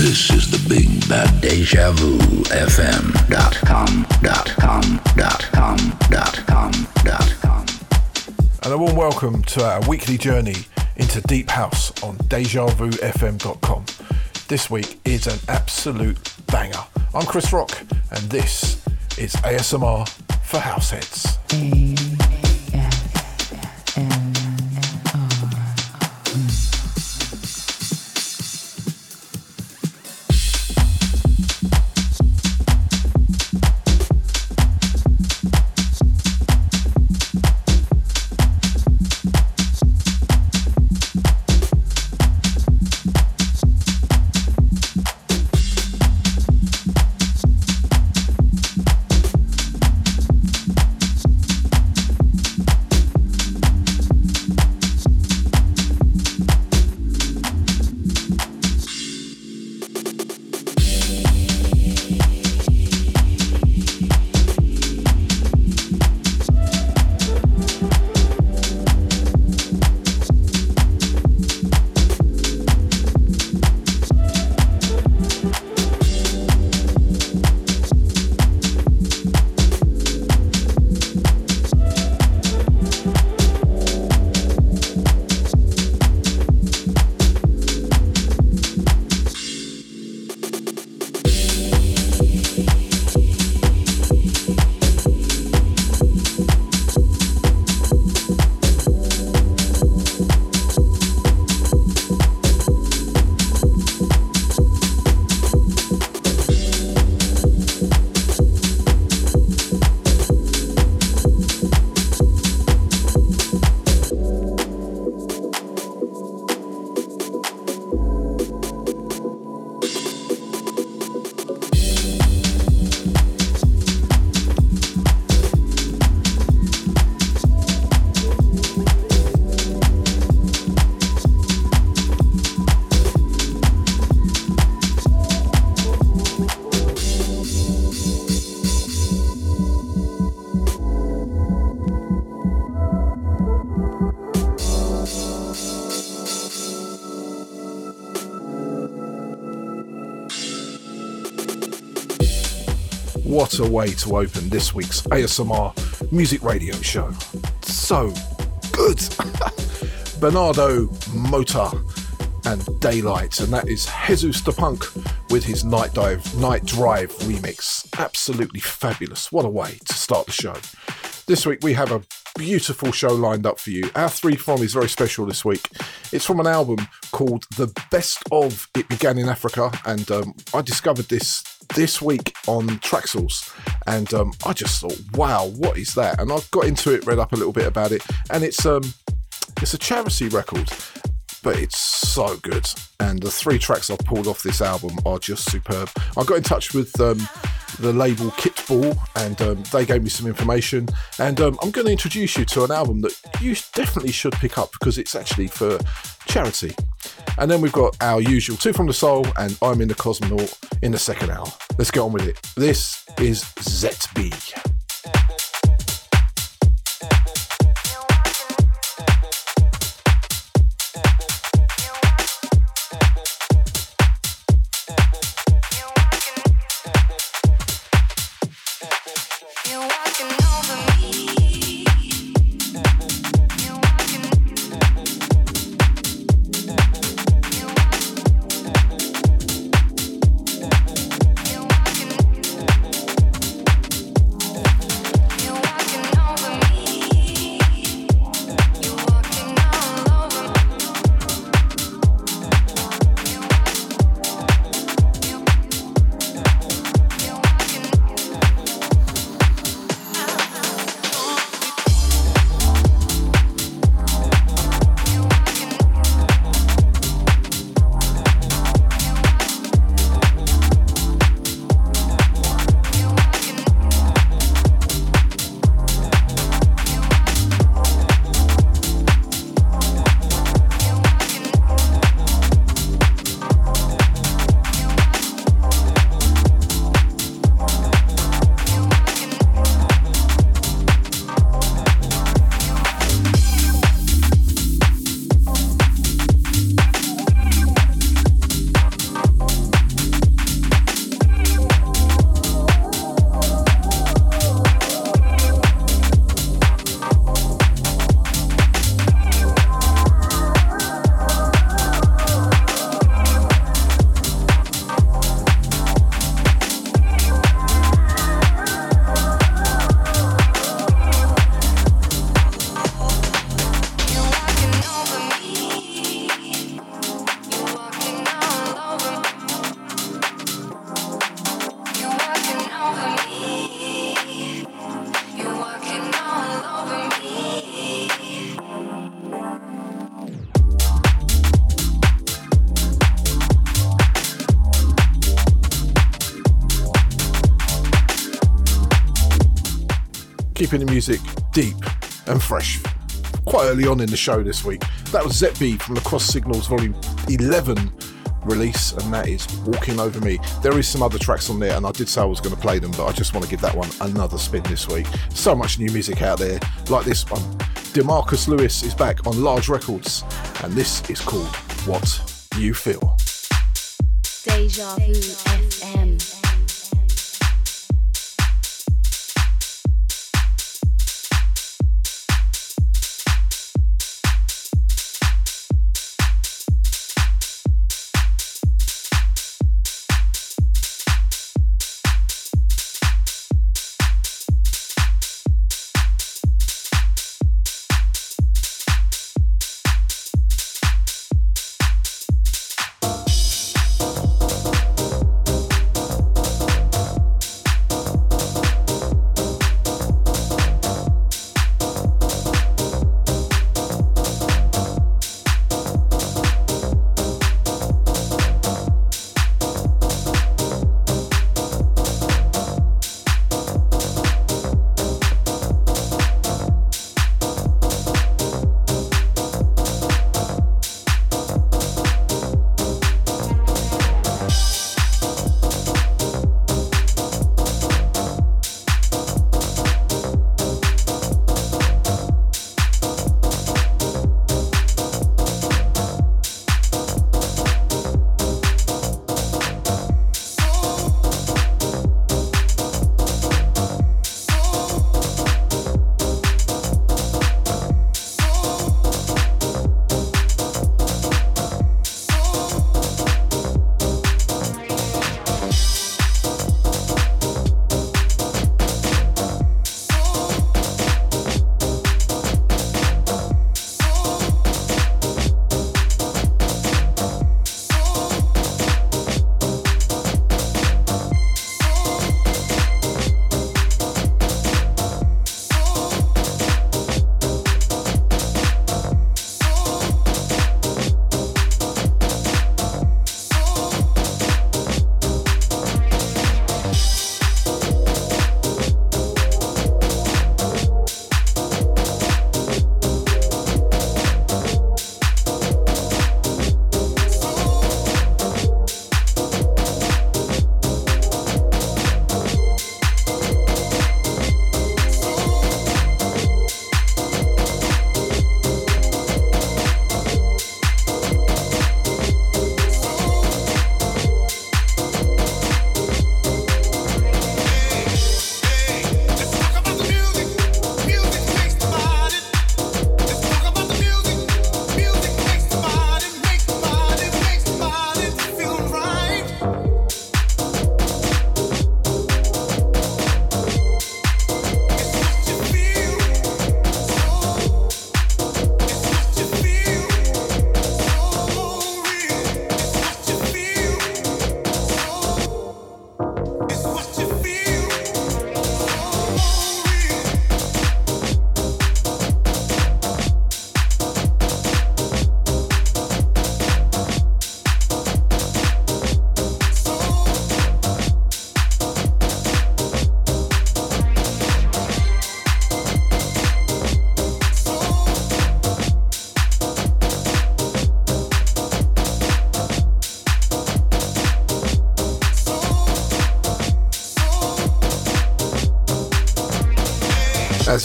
[0.00, 5.76] This is the Big Bad Deja Vu FM dot com dot com dot com
[6.08, 6.72] dot com
[7.04, 7.66] dot com.
[8.62, 10.56] And a warm welcome to our weekly journey
[10.96, 13.84] into Deep House on DejaVuFM.com.
[14.48, 16.82] This week is an absolute banger.
[17.14, 17.78] I'm Chris Rock,
[18.10, 18.82] and this
[19.18, 20.08] is ASMR
[20.42, 21.36] for Househeads.
[21.52, 21.99] What
[153.70, 157.12] way to open this week's ASMR music radio show.
[157.62, 158.12] So
[158.72, 159.00] good.
[160.20, 161.70] Bernardo Mota
[162.46, 164.84] and Daylight, and that is Jesus the Punk
[165.30, 167.86] with his Night Dive Night Drive remix.
[167.98, 169.30] Absolutely fabulous.
[169.30, 170.56] What a way to start the show.
[171.26, 172.02] This week we have a
[172.36, 173.88] beautiful show lined up for you.
[173.94, 175.68] Our three from is very special this week.
[176.12, 180.60] It's from an album called The Best of It Began in Africa, and um, I
[180.62, 181.44] discovered this
[181.76, 183.49] this week on Traxsource,
[183.90, 186.20] and um, I just thought, wow, what is that?
[186.20, 188.82] And I got into it, read up a little bit about it, and it's um,
[189.60, 190.70] it's a charity record,
[191.42, 192.68] but it's so good.
[193.00, 195.90] And the three tracks I've pulled off this album are just superb.
[196.16, 197.18] I got in touch with um,
[197.80, 200.86] the label Kittball, and um, they gave me some information.
[201.18, 204.56] And um, I'm going to introduce you to an album that you definitely should pick
[204.56, 205.78] up because it's actually for
[206.26, 206.76] charity.
[207.38, 210.56] And then we've got our usual Two from the Soul and I'm in the Cosmonaut
[210.82, 211.46] in the second hour.
[211.78, 212.40] Let's get on with it.
[212.56, 214.69] This is ZB.
[350.70, 351.20] Keeping the music
[351.50, 351.74] deep
[352.28, 352.80] and fresh.
[353.44, 354.80] Quite early on in the show this week,
[355.10, 356.94] that was Zep from the Cross Signals Volume
[357.28, 357.92] 11
[358.44, 360.38] release, and that is Walking Over Me.
[360.62, 362.60] There is some other tracks on there, and I did say I was going to
[362.60, 365.08] play them, but I just want to give that one another spin this week.
[365.30, 367.42] So much new music out there, like this one.
[367.92, 370.22] Demarkus Lewis is back on Large Records,
[370.62, 371.48] and this is called
[371.84, 373.16] What You Feel.
[374.44, 375.39] Deja Vu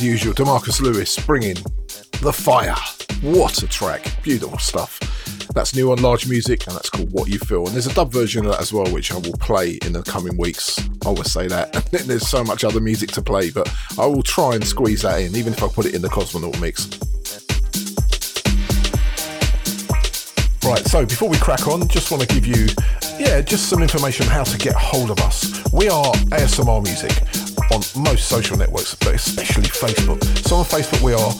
[0.05, 1.55] usual, Demarkus Lewis bringing
[2.21, 2.75] the fire.
[3.21, 4.05] What a track!
[4.21, 4.99] Beautiful stuff.
[5.55, 7.65] That's new on Large Music, and that's called What You Feel.
[7.65, 10.03] And there's a dub version of that as well, which I will play in the
[10.03, 10.77] coming weeks.
[11.03, 11.73] I always say that.
[11.91, 15.35] there's so much other music to play, but I will try and squeeze that in,
[15.35, 16.87] even if I put it in the Cosmonaut mix.
[20.63, 22.67] Right, so before we crack on, just want to give you,
[23.17, 25.63] yeah, just some information on how to get hold of us.
[25.73, 27.11] We are ASMR Music
[27.71, 30.23] on most social networks, but especially Facebook.
[30.47, 31.31] So on Facebook we are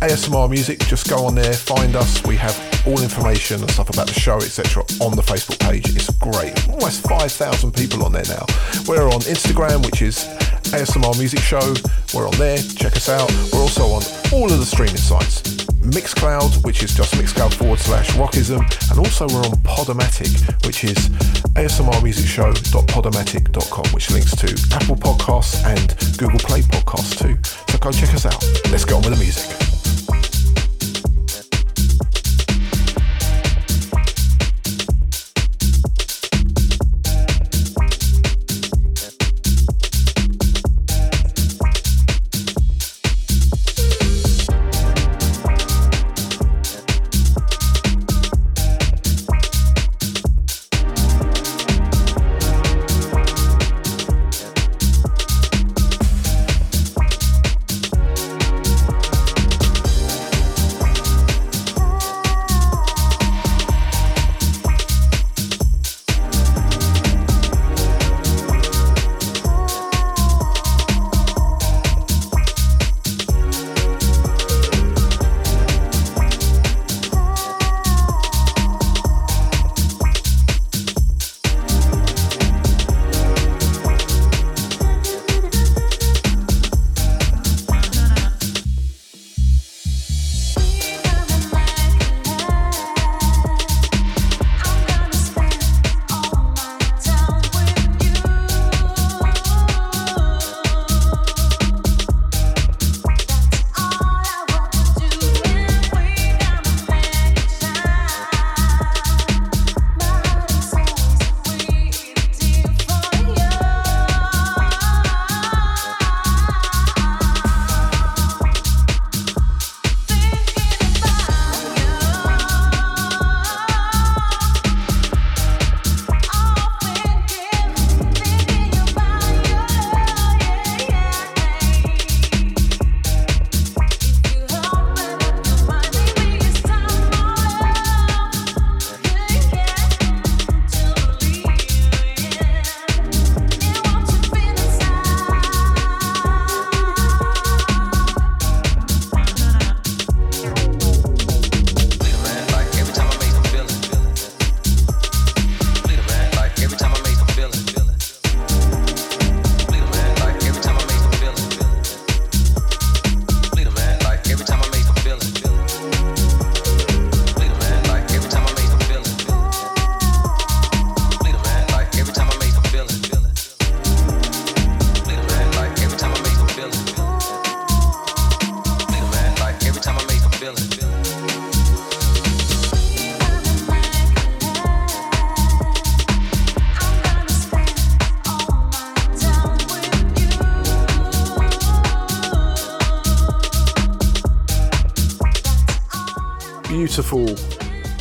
[0.00, 0.78] ASMR Music.
[0.86, 2.24] Just go on there, find us.
[2.24, 4.82] We have all information and stuff about the show, etc.
[5.00, 5.94] on the Facebook page.
[5.94, 6.56] It's great.
[6.70, 8.46] Almost 5,000 people on there now.
[8.88, 10.24] We're on Instagram, which is
[10.72, 11.74] ASMR Music Show.
[12.14, 12.58] We're on there.
[12.58, 13.30] Check us out.
[13.52, 14.02] We're also on
[14.32, 15.42] all of the streaming sites.
[15.80, 20.30] Mixcloud, which is just mixcloud forward slash rockism, and also we're on Podomatic,
[20.66, 21.08] which is
[21.54, 27.38] asmrmusicshow.podomatic.com, which links to Apple Podcasts and Google Play Podcasts too.
[27.70, 28.42] So go check us out.
[28.70, 29.59] Let's get on with the music.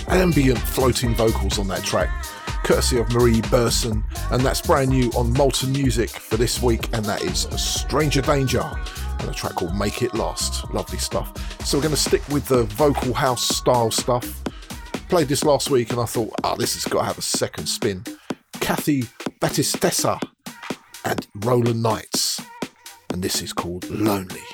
[0.09, 2.09] Ambient floating vocals on that track,
[2.63, 7.05] courtesy of Marie Burson, and that's brand new on Molten Music for this week, and
[7.05, 8.63] that is A Stranger Danger
[9.19, 10.69] and a track called Make It Last.
[10.73, 11.31] Lovely stuff.
[11.65, 14.43] So we're going to stick with the vocal house style stuff.
[15.07, 17.21] Played this last week, and I thought, ah, oh, this has got to have a
[17.21, 18.03] second spin.
[18.59, 19.03] Kathy
[19.39, 20.19] Battistessa
[21.05, 22.41] and Roland Knights,
[23.13, 24.48] and this is called Lonely.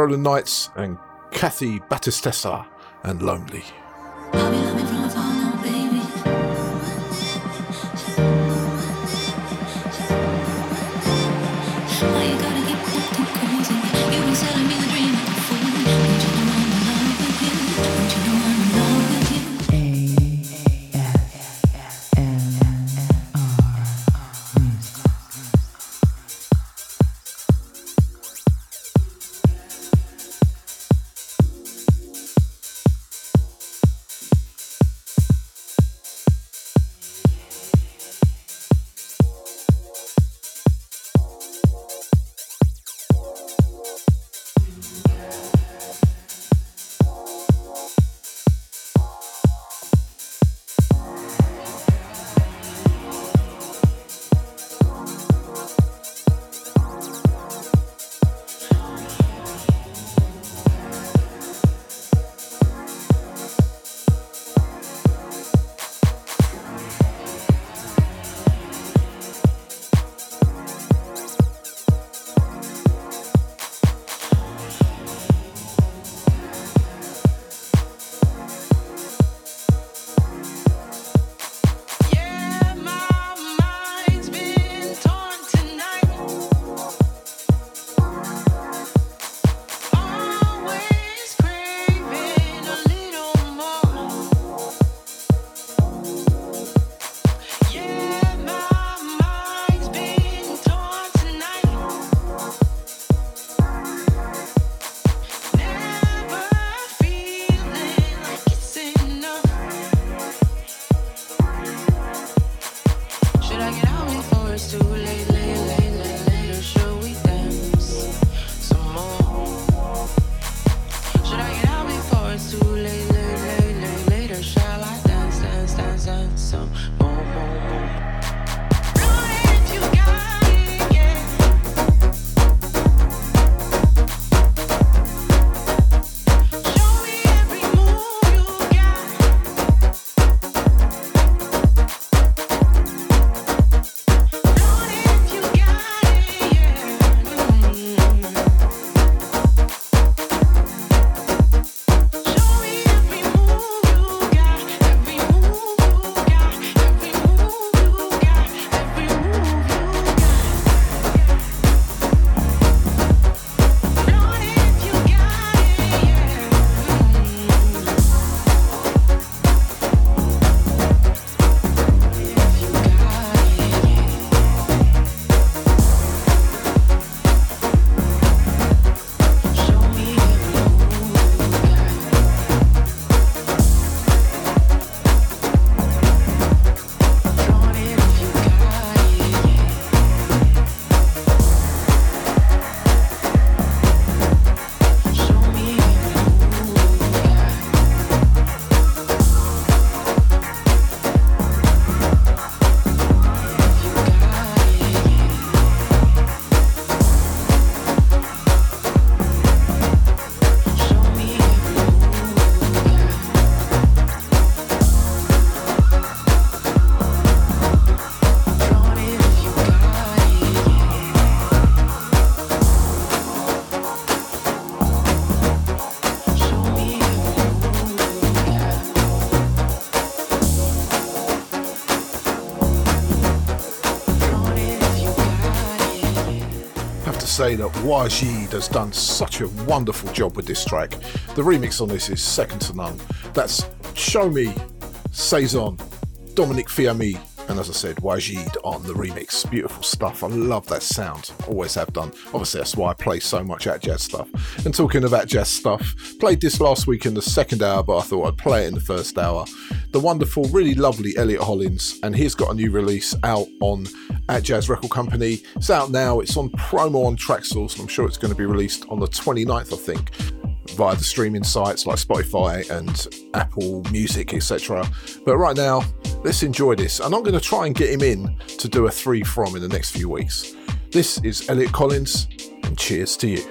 [0.00, 0.96] Roland Knights and
[1.30, 2.66] Kathy Battistessa
[3.02, 3.62] and Lonely.
[237.40, 240.90] Say that Wajid has done such a wonderful job with this track.
[240.90, 243.00] The remix on this is second to none.
[243.32, 244.54] That's Show Me,
[245.10, 245.78] Saison,
[246.34, 249.50] Dominic Fiami, and as I said, Wajid on the remix.
[249.50, 250.22] Beautiful stuff.
[250.22, 251.32] I love that sound.
[251.48, 252.12] Always have done.
[252.26, 254.28] Obviously, that's why I play so much at jazz stuff.
[254.66, 258.02] And talking about jazz stuff, played this last week in the second hour, but I
[258.02, 259.46] thought I'd play it in the first hour.
[259.92, 263.86] The wonderful, really lovely Elliot Hollins, and he's got a new release out on
[264.30, 265.40] Atjazz Record Company.
[265.56, 266.20] It's out now.
[266.20, 267.80] It's on promo on Traxsource.
[267.80, 270.10] I'm sure it's going to be released on the 29th, I think
[270.76, 274.88] via the streaming sites like Spotify and Apple Music, etc.
[275.24, 275.82] But right now,
[276.22, 277.00] let's enjoy this.
[277.00, 279.62] And I'm going to try and get him in to do a three from in
[279.62, 280.54] the next few weeks.
[280.90, 282.28] This is Elliot Collins,
[282.62, 283.49] and cheers to you.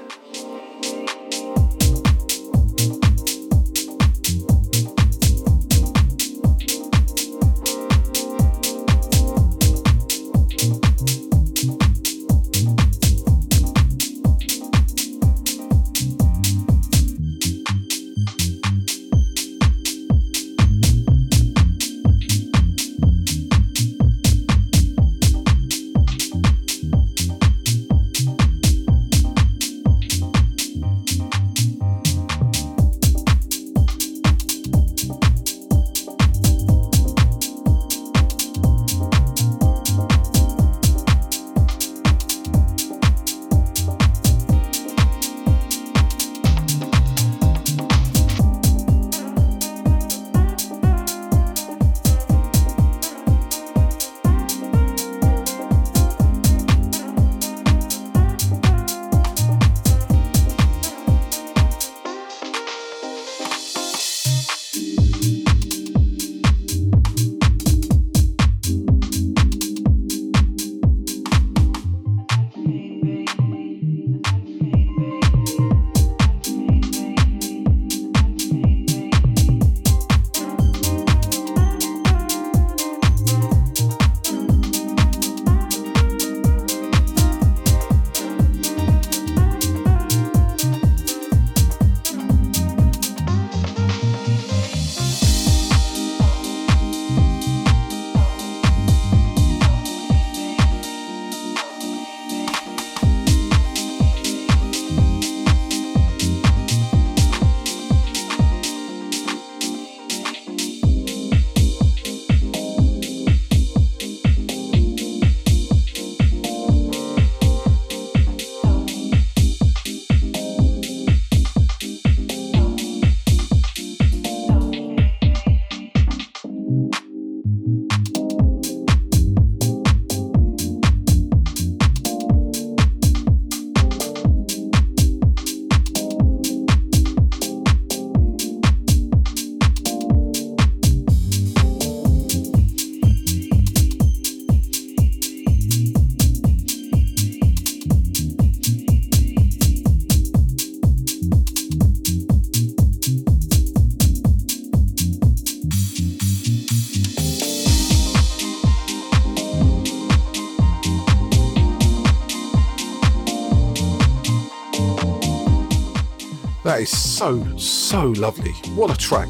[167.19, 168.53] So, so lovely.
[168.75, 169.27] What a track.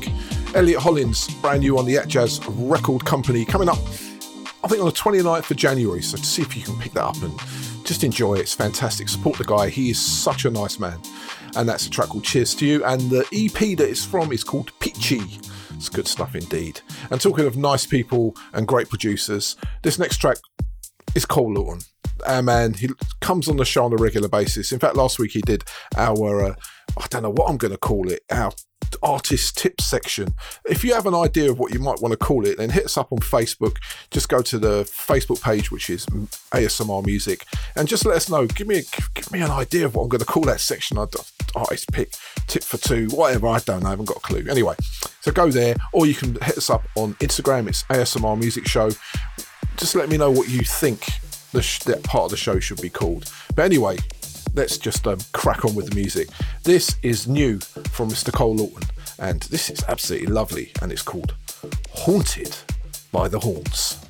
[0.54, 3.80] Elliot Hollins, brand new on the Atjazz Record Company, coming up,
[4.64, 6.04] I think, on the 29th of January.
[6.04, 7.34] So to see if you can pick that up and
[7.86, 8.42] just enjoy it.
[8.42, 9.10] It's fantastic.
[9.10, 9.70] Support the guy.
[9.70, 11.00] He is such a nice man.
[11.56, 12.86] And that's a track called Cheers to You.
[12.86, 15.40] And the EP that it's from is called Peachy.
[15.72, 16.82] It's good stuff indeed.
[17.10, 20.38] And talking of nice people and great producers, this next track
[21.16, 21.82] is Cole Lawton.
[22.28, 24.72] Our man, he comes on the show on a regular basis.
[24.72, 25.64] In fact, last week he did
[25.98, 26.50] our.
[26.50, 26.56] Uh,
[27.10, 28.52] don't know what I'm going to call it, our
[29.04, 30.34] artist tips section.
[30.66, 32.86] If you have an idea of what you might want to call it, then hit
[32.86, 33.76] us up on Facebook.
[34.12, 36.06] Just go to the Facebook page, which is
[36.52, 37.46] ASMR Music,
[37.76, 38.48] and just let us know.
[38.48, 40.98] Give me a, give me an idea of what I'm going to call that section.
[40.98, 41.06] I
[41.56, 42.14] artist pick,
[42.48, 43.48] tip for two, whatever.
[43.48, 43.88] I don't know.
[43.88, 44.46] I haven't got a clue.
[44.50, 44.76] Anyway,
[45.22, 47.68] so go there, or you can hit us up on Instagram.
[47.68, 48.92] It's ASMR Music Show.
[49.78, 51.06] Just let me know what you think
[51.52, 53.32] the sh- that part of the show should be called.
[53.56, 53.98] But anyway,
[54.54, 56.30] let's just um, crack on with the music.
[56.64, 58.34] This is new from Mr.
[58.34, 61.36] Cole Lawton, and this is absolutely lovely, and it's called
[61.92, 62.56] Haunted
[63.12, 64.09] by the Horns.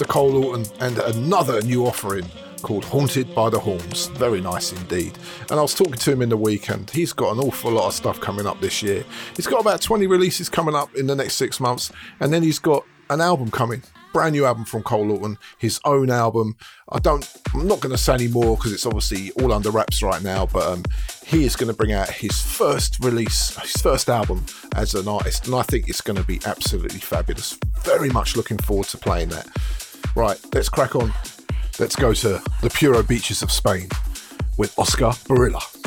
[0.00, 0.08] Mr.
[0.08, 2.24] Cole Lawton, and another new offering
[2.62, 4.06] called Haunted by the Horns.
[4.06, 5.18] Very nice indeed.
[5.50, 6.88] And I was talking to him in the weekend.
[6.88, 9.04] He's got an awful lot of stuff coming up this year.
[9.36, 12.58] He's got about 20 releases coming up in the next six months, and then he's
[12.58, 13.82] got an album coming.
[14.12, 16.56] Brand new album from Cole Lawton, his own album.
[16.88, 20.02] I don't, I'm not going to say any more because it's obviously all under wraps
[20.02, 20.46] right now.
[20.46, 20.82] But um,
[21.26, 25.46] he is going to bring out his first release, his first album as an artist,
[25.46, 27.56] and I think it's going to be absolutely fabulous.
[27.82, 29.46] Very much looking forward to playing that.
[30.16, 31.12] Right, let's crack on.
[31.78, 33.88] Let's go to the Puro beaches of Spain
[34.58, 35.79] with Oscar Barila.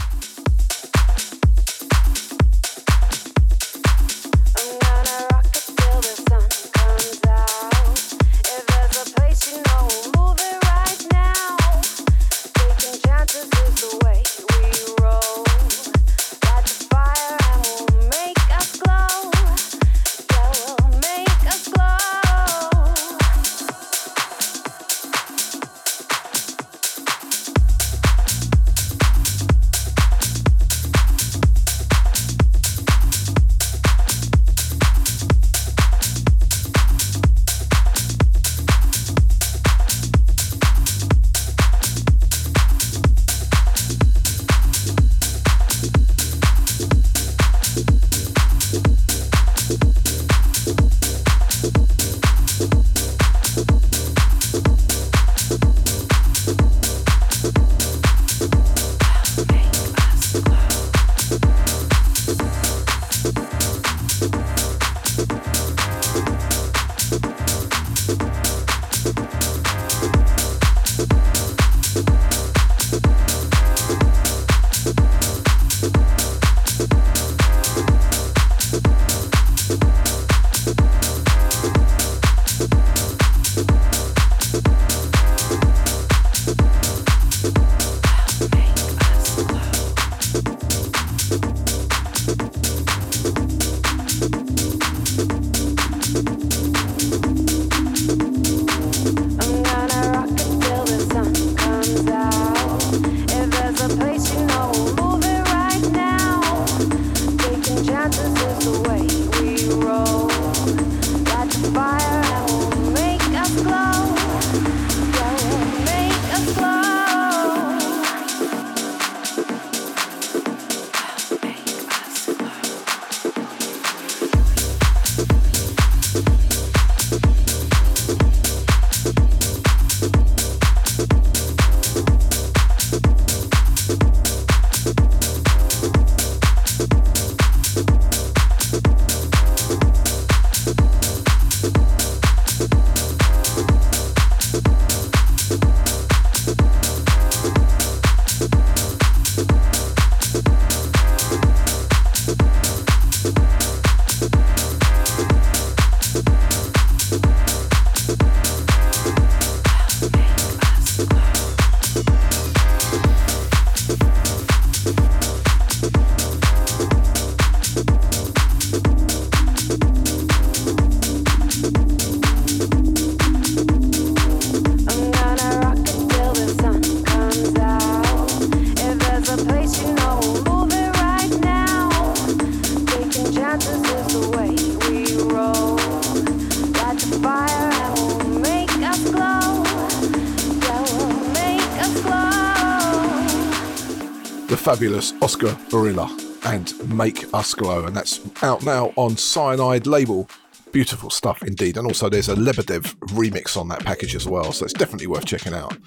[194.84, 196.10] Fabulous Oscar Barila
[196.46, 200.28] and Make Us Glow, and that's out now on Cyanide label.
[200.74, 204.66] Beautiful stuff indeed, and also there's a Lebedev remix on that package as well, so
[204.66, 205.78] it's definitely worth checking out.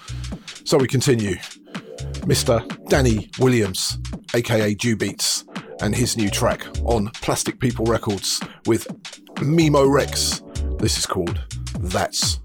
[0.63, 1.35] So we continue.
[2.25, 2.65] Mr.
[2.89, 3.99] Danny Williams,
[4.33, 5.45] aka Dew Beats,
[5.79, 8.87] and his new track on Plastic People Records with
[9.35, 10.41] Mimo Rex.
[10.79, 11.39] This is called
[11.81, 12.36] That's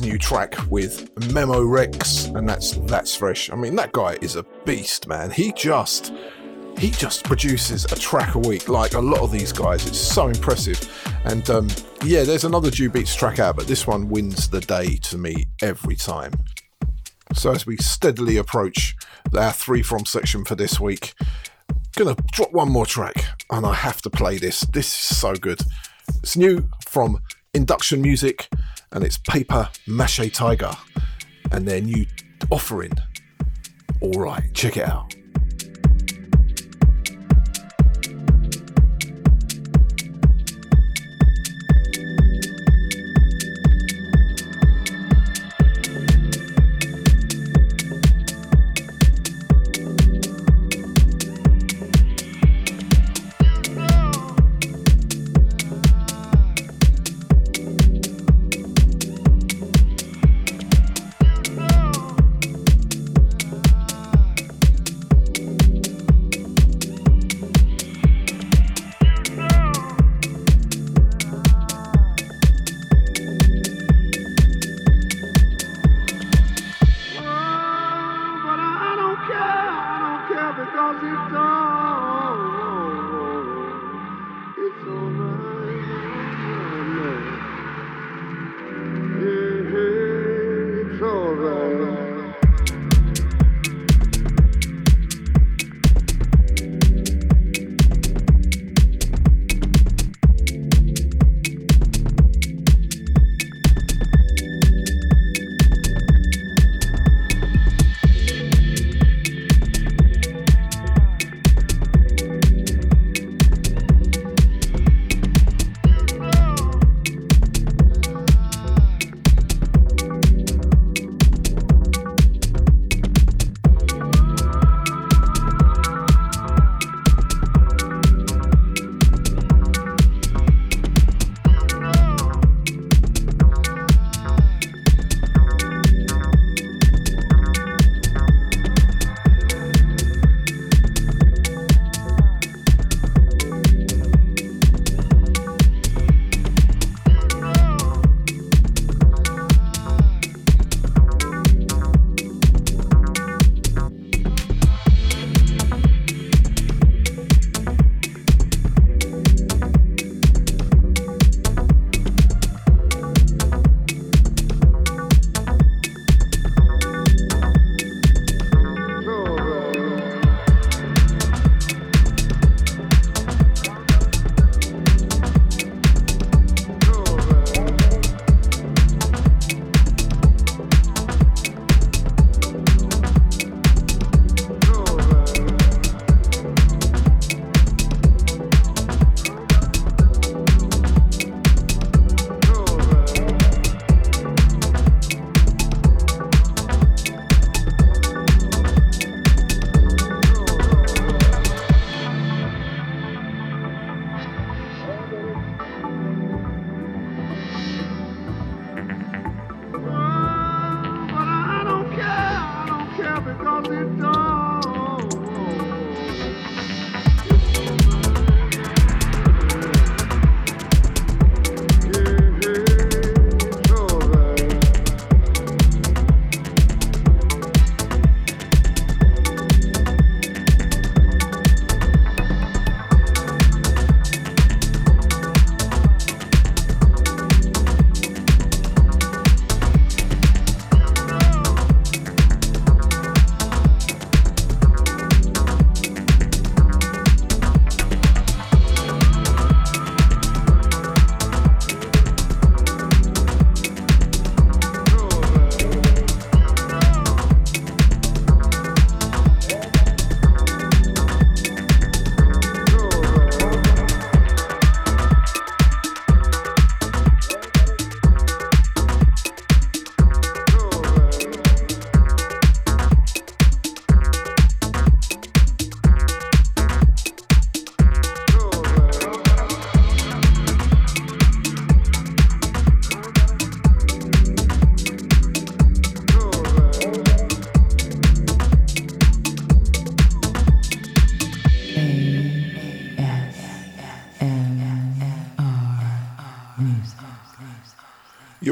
[0.00, 3.50] new track with Memo Rex, and that's that's fresh.
[3.50, 5.30] I mean, that guy is a beast, man.
[5.30, 6.12] He just
[6.78, 9.86] he just produces a track a week, like a lot of these guys.
[9.86, 10.80] It's so impressive.
[11.24, 11.68] And um,
[12.04, 15.46] yeah, there's another Dew Beats track out, but this one wins the day to me
[15.60, 16.32] every time.
[17.34, 18.96] So as we steadily approach
[19.36, 21.14] our three from section for this week,
[21.96, 24.60] gonna drop one more track, and I have to play this.
[24.60, 25.60] This is so good.
[26.22, 27.20] It's new from
[27.54, 28.47] Induction Music,
[28.92, 30.72] and it's Paper Mache Tiger,
[31.52, 32.06] and their new
[32.50, 32.92] offering.
[34.00, 35.07] All right, check it out.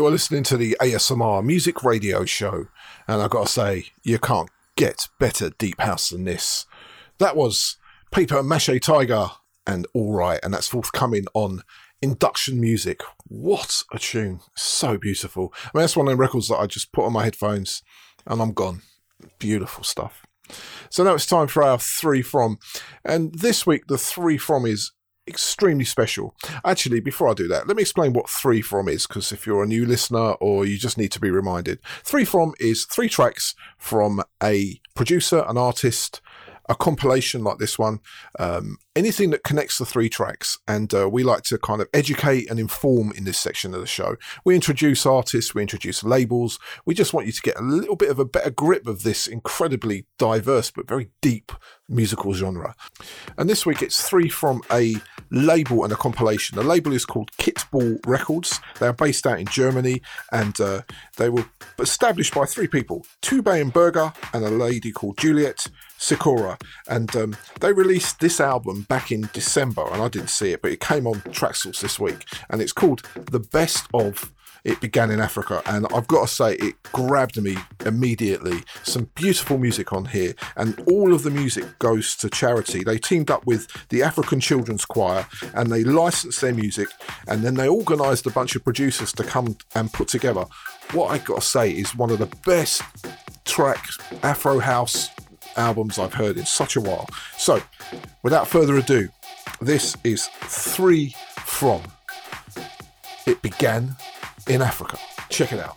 [0.06, 2.68] Are listening to the ASMR Music Radio Show,
[3.08, 6.64] and I've got to say, you can't get better deep house than this.
[7.18, 7.76] That was
[8.12, 9.30] Paper Mache Tiger
[9.66, 11.62] and All Right, and that's forthcoming on
[12.00, 13.02] Induction Music.
[13.26, 14.42] What a tune!
[14.54, 15.52] So beautiful.
[15.56, 17.82] I mean, that's one of the records that I just put on my headphones
[18.28, 18.82] and I'm gone.
[19.40, 20.24] Beautiful stuff.
[20.88, 22.58] So now it's time for our three from,
[23.04, 24.92] and this week the three from is
[25.26, 26.34] extremely special.
[26.64, 29.62] Actually, before I do that, let me explain what Three From is, because if you're
[29.64, 33.54] a new listener or you just need to be reminded, Three From is three tracks
[33.78, 36.20] from a producer, an artist,
[36.68, 38.00] a compilation like this one,
[38.40, 40.58] um, anything that connects the three tracks.
[40.66, 43.86] And uh, we like to kind of educate and inform in this section of the
[43.86, 44.16] show.
[44.44, 46.58] We introduce artists, we introduce labels.
[46.84, 49.26] We just want you to get a little bit of a better grip of this
[49.26, 51.52] incredibly diverse but very deep
[51.88, 52.74] musical genre.
[53.38, 54.96] And this week it's three from a
[55.30, 56.56] label and a compilation.
[56.56, 58.60] The label is called Kittball Records.
[58.80, 60.02] They are based out in Germany
[60.32, 60.82] and uh,
[61.16, 61.46] they were
[61.78, 65.66] established by three people Tube and Berger and a lady called Juliet
[65.98, 66.58] Sikora.
[66.88, 70.72] And um, they released this album back in December, and I didn't see it, but
[70.72, 74.32] it came on Traxsource this week, and it's called The Best of
[74.66, 78.62] it began in Africa, and I've got to say, it grabbed me immediately.
[78.82, 82.82] Some beautiful music on here, and all of the music goes to charity.
[82.82, 86.88] They teamed up with the African Children's Choir and they licensed their music,
[87.28, 90.46] and then they organised a bunch of producers to come and put together
[90.92, 92.82] what I've got to say is one of the best
[93.44, 95.10] tracks, Afro House
[95.56, 97.08] albums I've heard in such a while.
[97.36, 97.60] So,
[98.22, 99.08] without further ado,
[99.60, 101.82] this is three from
[103.26, 103.96] It Began
[104.48, 104.98] in Africa.
[105.28, 105.76] Check it out.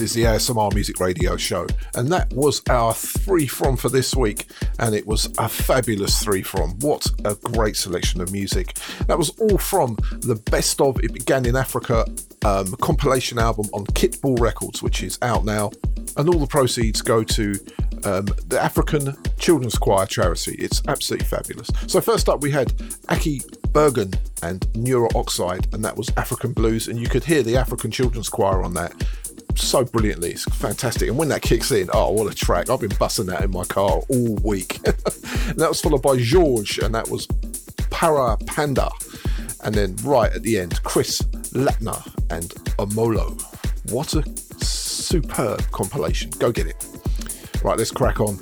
[0.00, 4.46] Is the ASMR Music Radio Show, and that was our three from for this week,
[4.78, 6.70] and it was a fabulous three from.
[6.78, 8.76] What a great selection of music!
[9.08, 12.06] That was all from the Best of It Began in Africa
[12.46, 15.70] um, compilation album on Kittball Records, which is out now,
[16.16, 17.52] and all the proceeds go to
[18.04, 20.54] um, the African Children's Choir charity.
[20.54, 21.68] It's absolutely fabulous.
[21.86, 22.72] So, first up, we had
[23.10, 23.42] Aki
[23.72, 27.90] Bergen and Neuro Oxide, and that was African Blues, and you could hear the African
[27.90, 28.94] Children's Choir on that
[29.56, 30.32] so brilliantly.
[30.32, 31.08] It's fantastic.
[31.08, 32.70] And when that kicks in, oh, what a track.
[32.70, 34.82] I've been busting that in my car all week.
[34.82, 37.26] that was followed by George, and that was
[37.90, 38.90] Para Panda.
[39.62, 41.20] And then right at the end, Chris
[41.52, 42.48] Latner and
[42.78, 43.40] Omolo.
[43.90, 44.22] What a
[44.64, 46.30] superb compilation.
[46.38, 46.86] Go get it.
[47.62, 48.38] Right, let's crack on.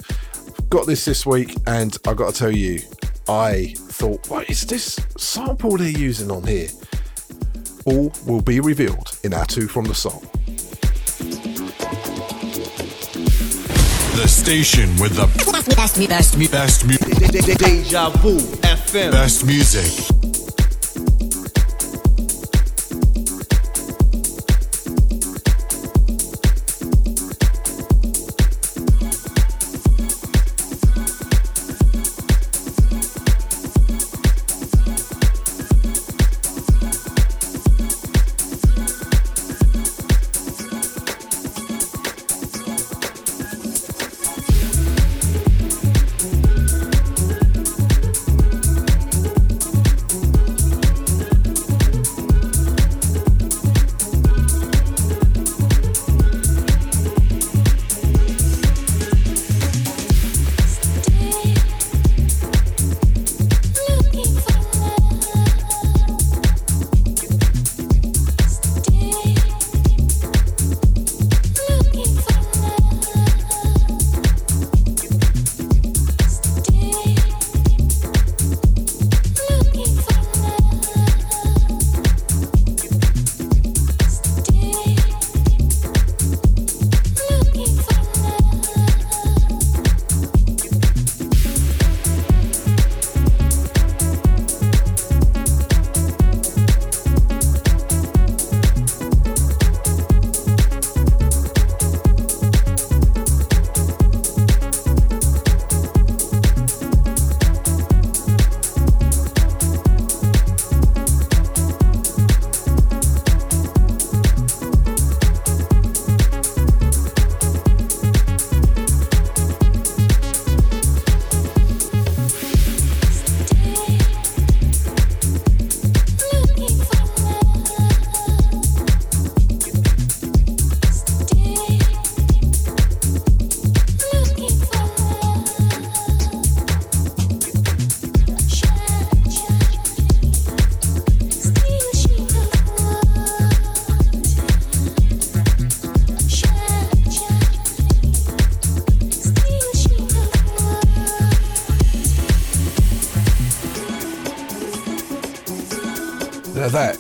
[0.68, 2.80] Got this this week, and I got to tell you,
[3.28, 6.68] I thought, what is this sample they're using on here?
[7.84, 10.24] All will be revealed in our two from the song.
[14.18, 19.12] The station with the best, best, best, best, best, Deja Vu FM.
[19.12, 19.92] best music.
[19.92, 20.17] Now that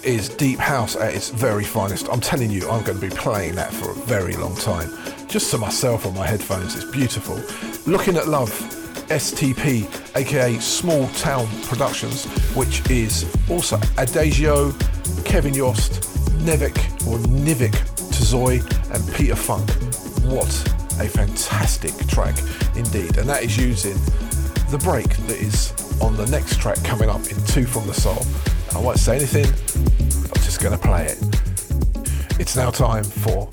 [0.08, 2.08] is deep house at its very finest.
[2.10, 4.90] I'm telling you, I'm going to be playing that for a very long time.
[5.28, 7.36] Just to myself on my headphones, it's beautiful.
[7.90, 8.50] Looking at Love,
[9.10, 9.86] STP,
[10.16, 14.72] aka Small Town Productions, which is also Adagio,
[15.26, 16.00] Kevin Yost,
[16.40, 17.76] Nevik or Nivik
[18.10, 18.62] Tazoy,
[18.94, 19.68] and Peter Funk.
[20.32, 20.48] What
[21.00, 22.36] a fantastic track
[22.74, 23.18] indeed.
[23.18, 23.96] And that is using
[24.70, 28.24] the break that is on the next track coming up in Two from the Soul.
[28.74, 29.46] I won't say anything,
[30.58, 31.18] Just going to play it.
[32.40, 33.48] It's now time for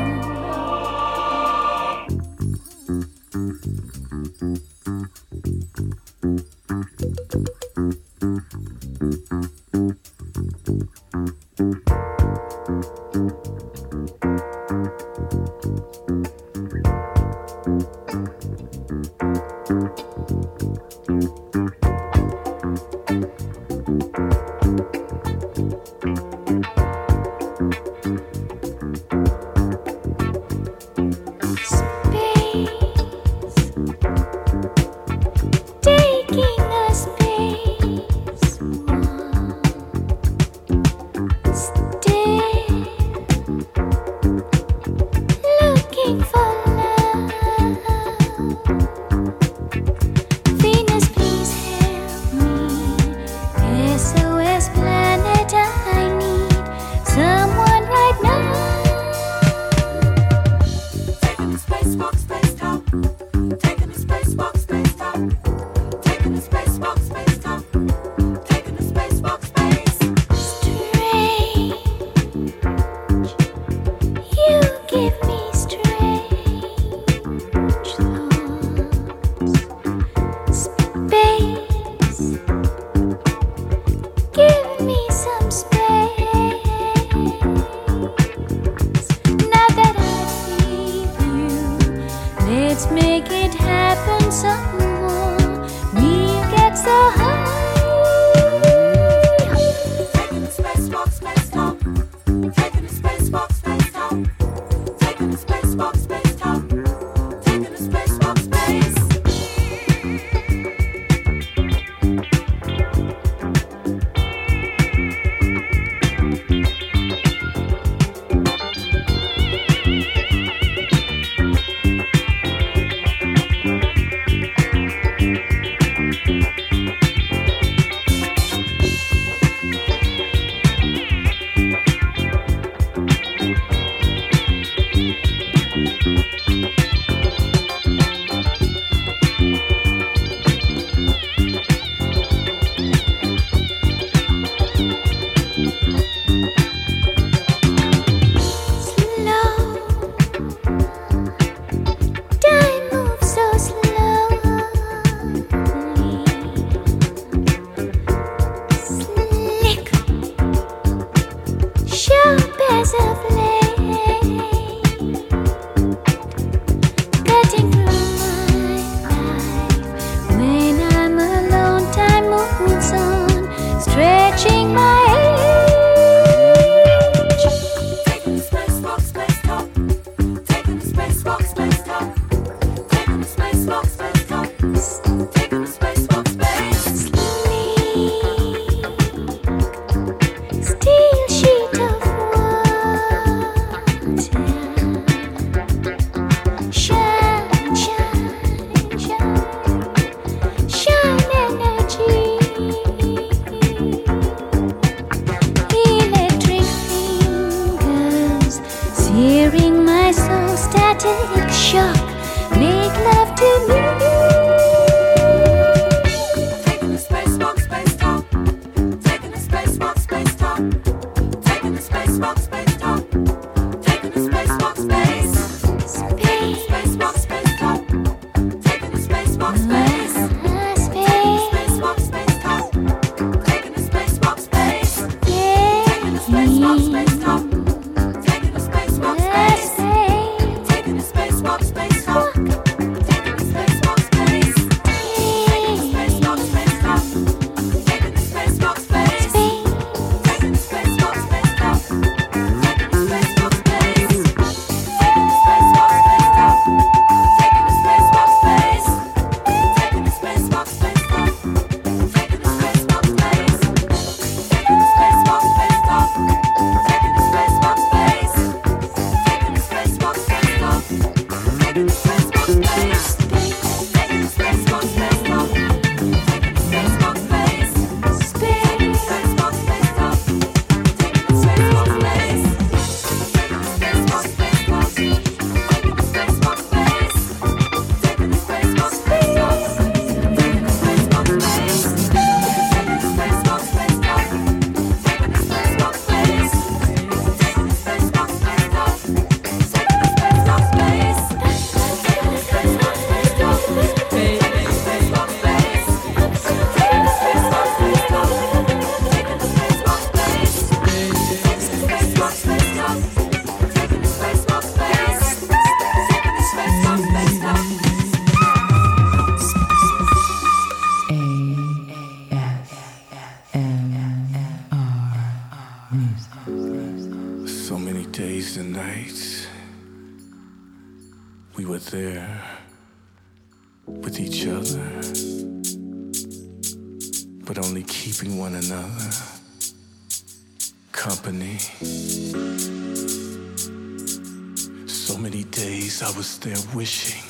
[346.43, 347.23] there wishing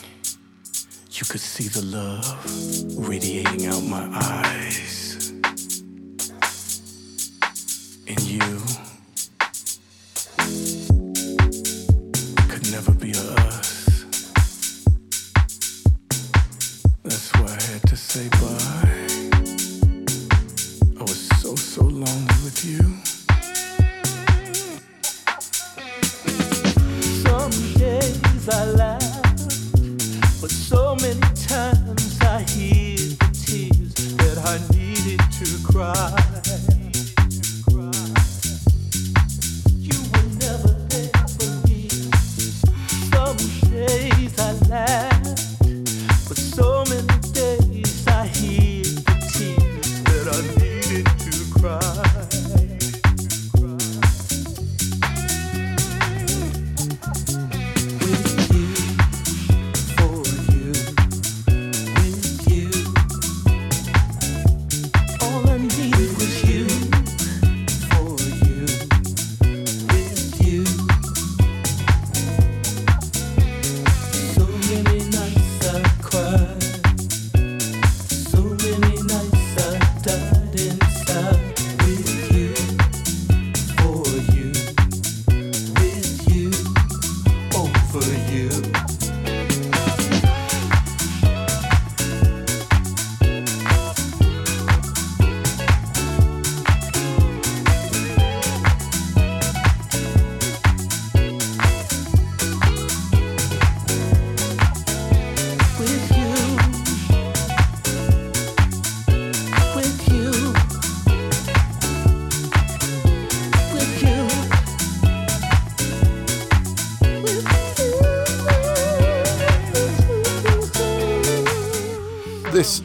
[1.12, 5.30] you could see the love radiating out my eyes.
[8.08, 8.40] And you
[12.50, 14.06] could never be a us.
[17.04, 18.83] That's why I had to say bye.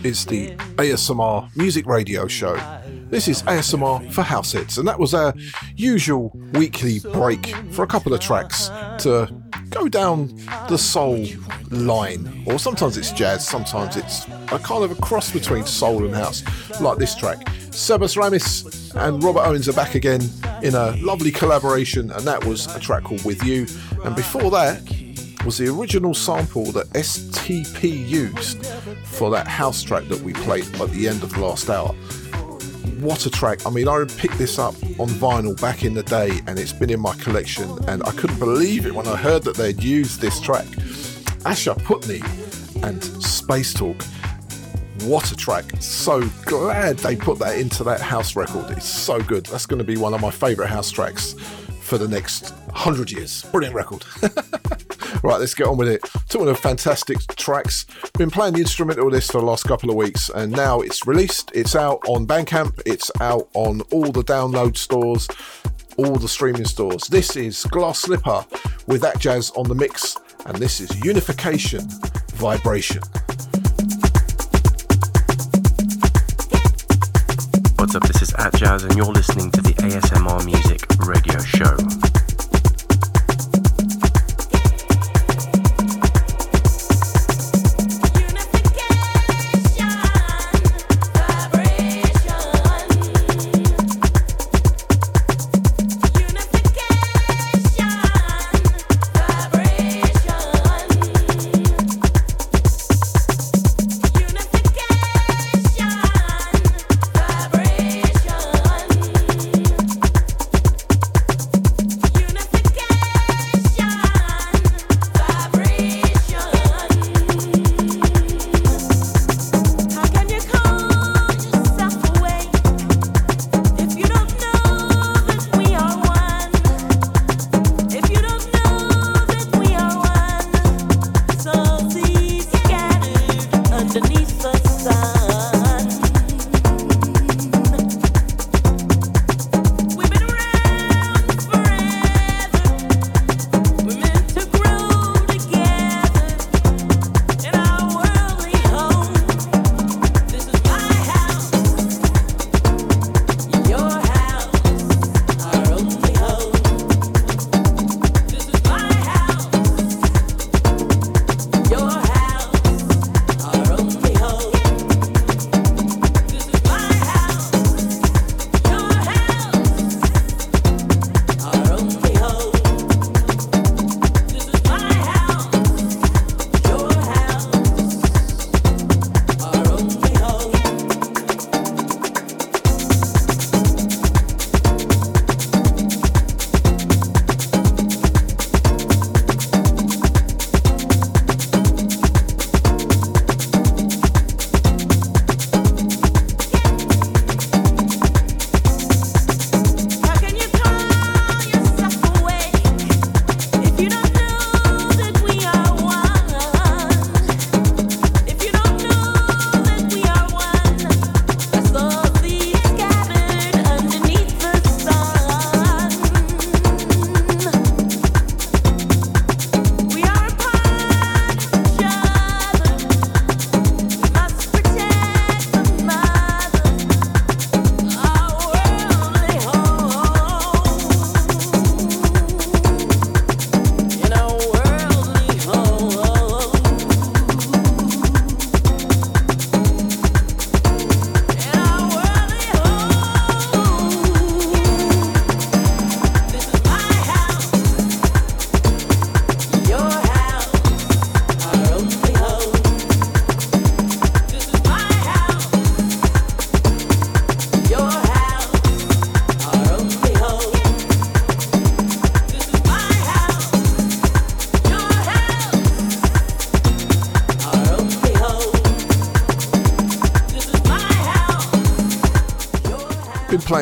[0.09, 2.56] Is the ASMR Music Radio Show.
[3.10, 5.35] This is ASMR for House Hits, and that was our
[5.76, 8.68] usual weekly break for a couple of tracks
[9.01, 9.28] to
[9.68, 10.35] go down
[10.70, 11.26] the soul
[11.70, 12.43] line.
[12.47, 16.43] Or sometimes it's jazz, sometimes it's a kind of a cross between soul and house,
[16.80, 17.44] like this track.
[17.68, 20.22] Sebas Ramis and Robert Owens are back again
[20.62, 23.66] in a lovely collaboration, and that was a track called With You.
[24.05, 24.80] And before that,
[25.44, 28.64] was the original sample that STP used
[29.19, 31.89] for that house track that we played at the end of the last hour.
[33.01, 33.66] What a track!
[33.66, 36.89] I mean, I picked this up on vinyl back in the day and it's been
[36.89, 40.40] in my collection, and I couldn't believe it when I heard that they'd used this
[40.40, 40.66] track.
[41.45, 42.23] Asha Puthli
[42.85, 44.01] and Space Talk.
[45.03, 45.65] What a track!
[45.81, 48.70] So glad they put that into that house record.
[48.70, 49.47] It's so good.
[49.47, 51.35] That's going to be one of my favourite house tracks
[51.81, 53.43] for the next hundred years.
[53.51, 54.05] Brilliant record.
[55.23, 56.07] Right, let's get on with it.
[56.28, 57.86] Talking of the fantastic tracks,
[58.18, 61.50] been playing the instrumental list for the last couple of weeks, and now it's released.
[61.55, 62.82] It's out on Bandcamp.
[62.84, 65.26] It's out on all the download stores,
[65.96, 67.05] all the streaming stores.
[67.05, 68.44] This is Glass Slipper
[68.86, 71.88] with Atjazz on the mix, and this is Unification
[72.34, 73.00] Vibration.
[77.76, 78.02] What's up?
[78.02, 82.27] This is Atjazz, and you're listening to the ASMR Music Radio Show.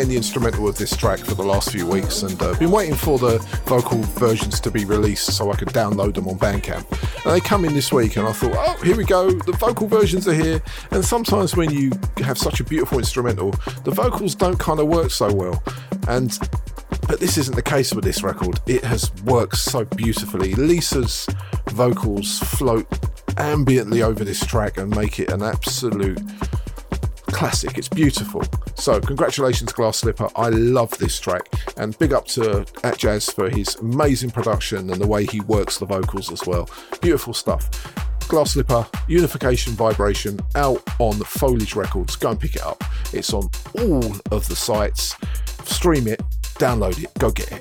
[0.06, 2.94] Playing the instrumental of this track for the last few weeks and uh, been waiting
[2.94, 6.86] for the vocal versions to be released so I could download them on Bandcamp.
[7.24, 9.88] And they come in this week, and I thought, oh, here we go, the vocal
[9.88, 10.62] versions are here.
[10.92, 13.50] And sometimes when you have such a beautiful instrumental,
[13.84, 15.62] the vocals don't kind of work so well.
[16.08, 16.38] And
[17.08, 18.60] but this isn't the case with this record.
[18.66, 20.54] It has worked so beautifully.
[20.54, 21.26] Lisa's
[21.70, 22.88] vocals float
[23.36, 26.20] ambiently over this track and make it an absolute
[27.26, 27.76] classic.
[27.76, 28.42] It's beautiful.
[28.86, 30.28] So, congratulations, Glass Slipper.
[30.36, 31.52] I love this track.
[31.76, 35.86] And big up to Atjazz for his amazing production and the way he works the
[35.86, 36.70] vocals as well.
[37.00, 37.68] Beautiful stuff.
[38.28, 42.14] Glass Slipper, Unification Vibration, out on the Foliage Records.
[42.14, 42.84] Go and pick it up.
[43.12, 45.16] It's on all of the sites.
[45.64, 46.22] Stream it,
[46.54, 47.55] download it, go get it.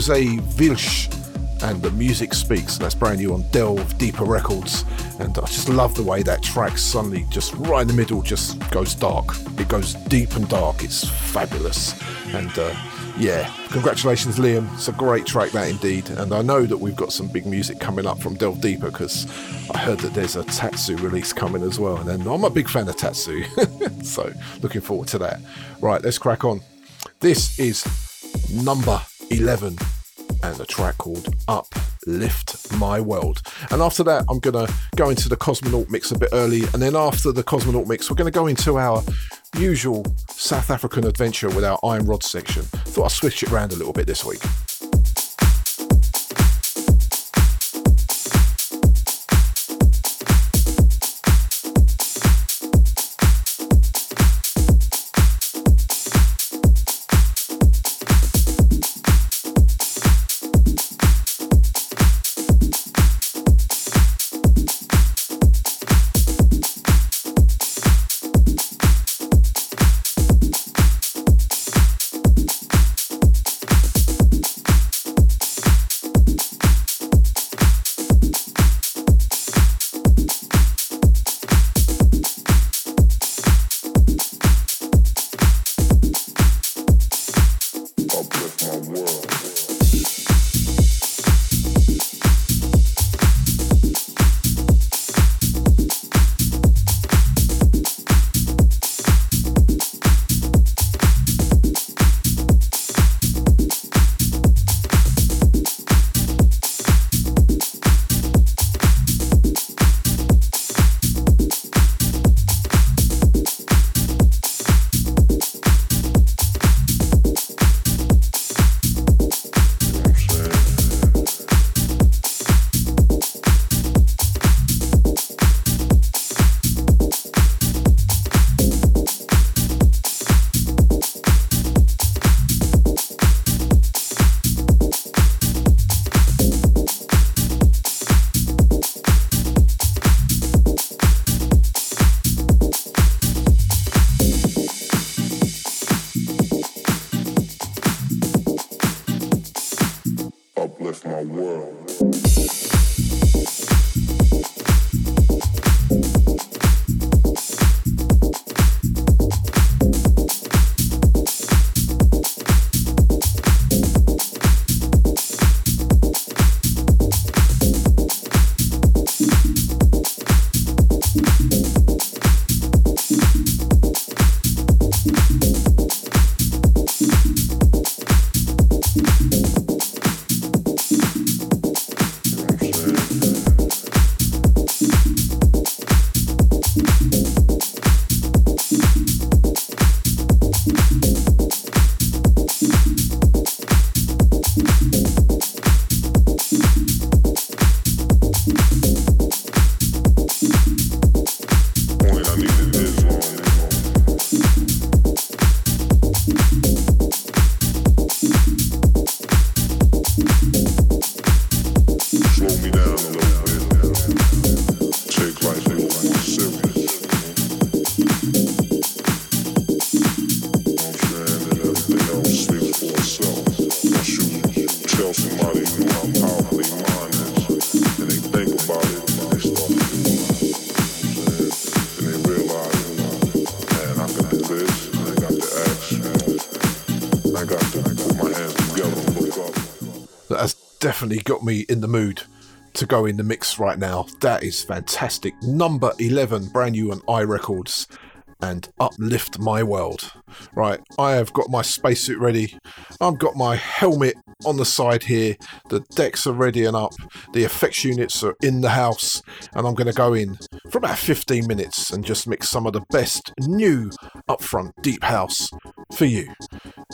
[0.00, 1.12] Jose Vilch
[1.62, 2.78] and the music speaks.
[2.78, 4.86] That's brand new on Delve Deeper Records.
[5.18, 8.58] And I just love the way that track suddenly just right in the middle just
[8.70, 9.26] goes dark.
[9.58, 10.82] It goes deep and dark.
[10.82, 12.00] It's fabulous.
[12.32, 12.74] And uh,
[13.18, 14.72] yeah, congratulations, Liam.
[14.72, 16.08] It's a great track, that indeed.
[16.08, 19.26] And I know that we've got some big music coming up from Delve Deeper because
[19.70, 22.08] I heard that there's a Tatsu release coming as well.
[22.08, 23.44] And I'm a big fan of Tatsu.
[24.02, 24.32] so
[24.62, 25.40] looking forward to that.
[25.82, 26.62] Right, let's crack on.
[27.20, 27.84] This is
[28.50, 28.98] number
[29.30, 29.76] 11
[30.42, 33.42] and a track called Uplift My World.
[33.70, 36.62] And after that, I'm going to go into the Cosmonaut mix a bit early.
[36.72, 39.02] And then after the Cosmonaut mix, we're going to go into our
[39.56, 42.62] usual South African adventure with our Iron Rod section.
[42.62, 44.40] Thought I'd switch it around a little bit this week.
[241.10, 242.22] Definitely got me in the mood
[242.72, 244.06] to go in the mix right now.
[244.20, 245.34] That is fantastic.
[245.42, 247.88] Number 11, brand new on i Records
[248.40, 250.12] and uplift my world.
[250.54, 252.56] Right, I have got my spacesuit ready.
[253.00, 254.14] I've got my helmet
[254.46, 255.36] on the side here.
[255.68, 256.92] The decks are ready and up.
[257.32, 259.20] The effects units are in the house,
[259.54, 260.38] and I'm going to go in
[260.70, 263.90] for about 15 minutes and just mix some of the best new
[264.28, 265.50] upfront deep house
[265.92, 266.32] for you.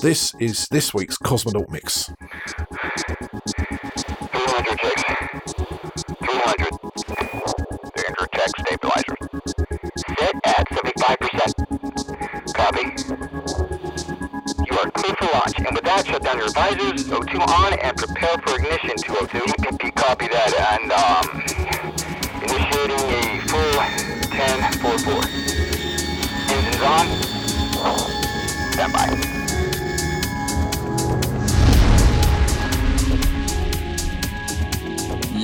[0.01, 2.11] This is this week's Cosmonaut Mix.
[4.57, 5.05] 300 checks.
[5.05, 6.73] 300.
[7.93, 9.17] 300 check stabilizer.
[10.17, 11.53] Set at 75%.
[12.55, 12.85] Copy.
[14.65, 15.59] You are clear for launch.
[15.59, 17.05] And with that, shut down your visors.
[17.05, 19.41] O2 on and prepare for ignition 202.
[19.41, 20.55] EPP, copy that.
[20.73, 21.43] And, um,
[22.43, 23.77] initiating a full
[24.31, 25.23] 10 4 4.
[26.49, 27.07] Engines on.
[28.73, 28.93] Stand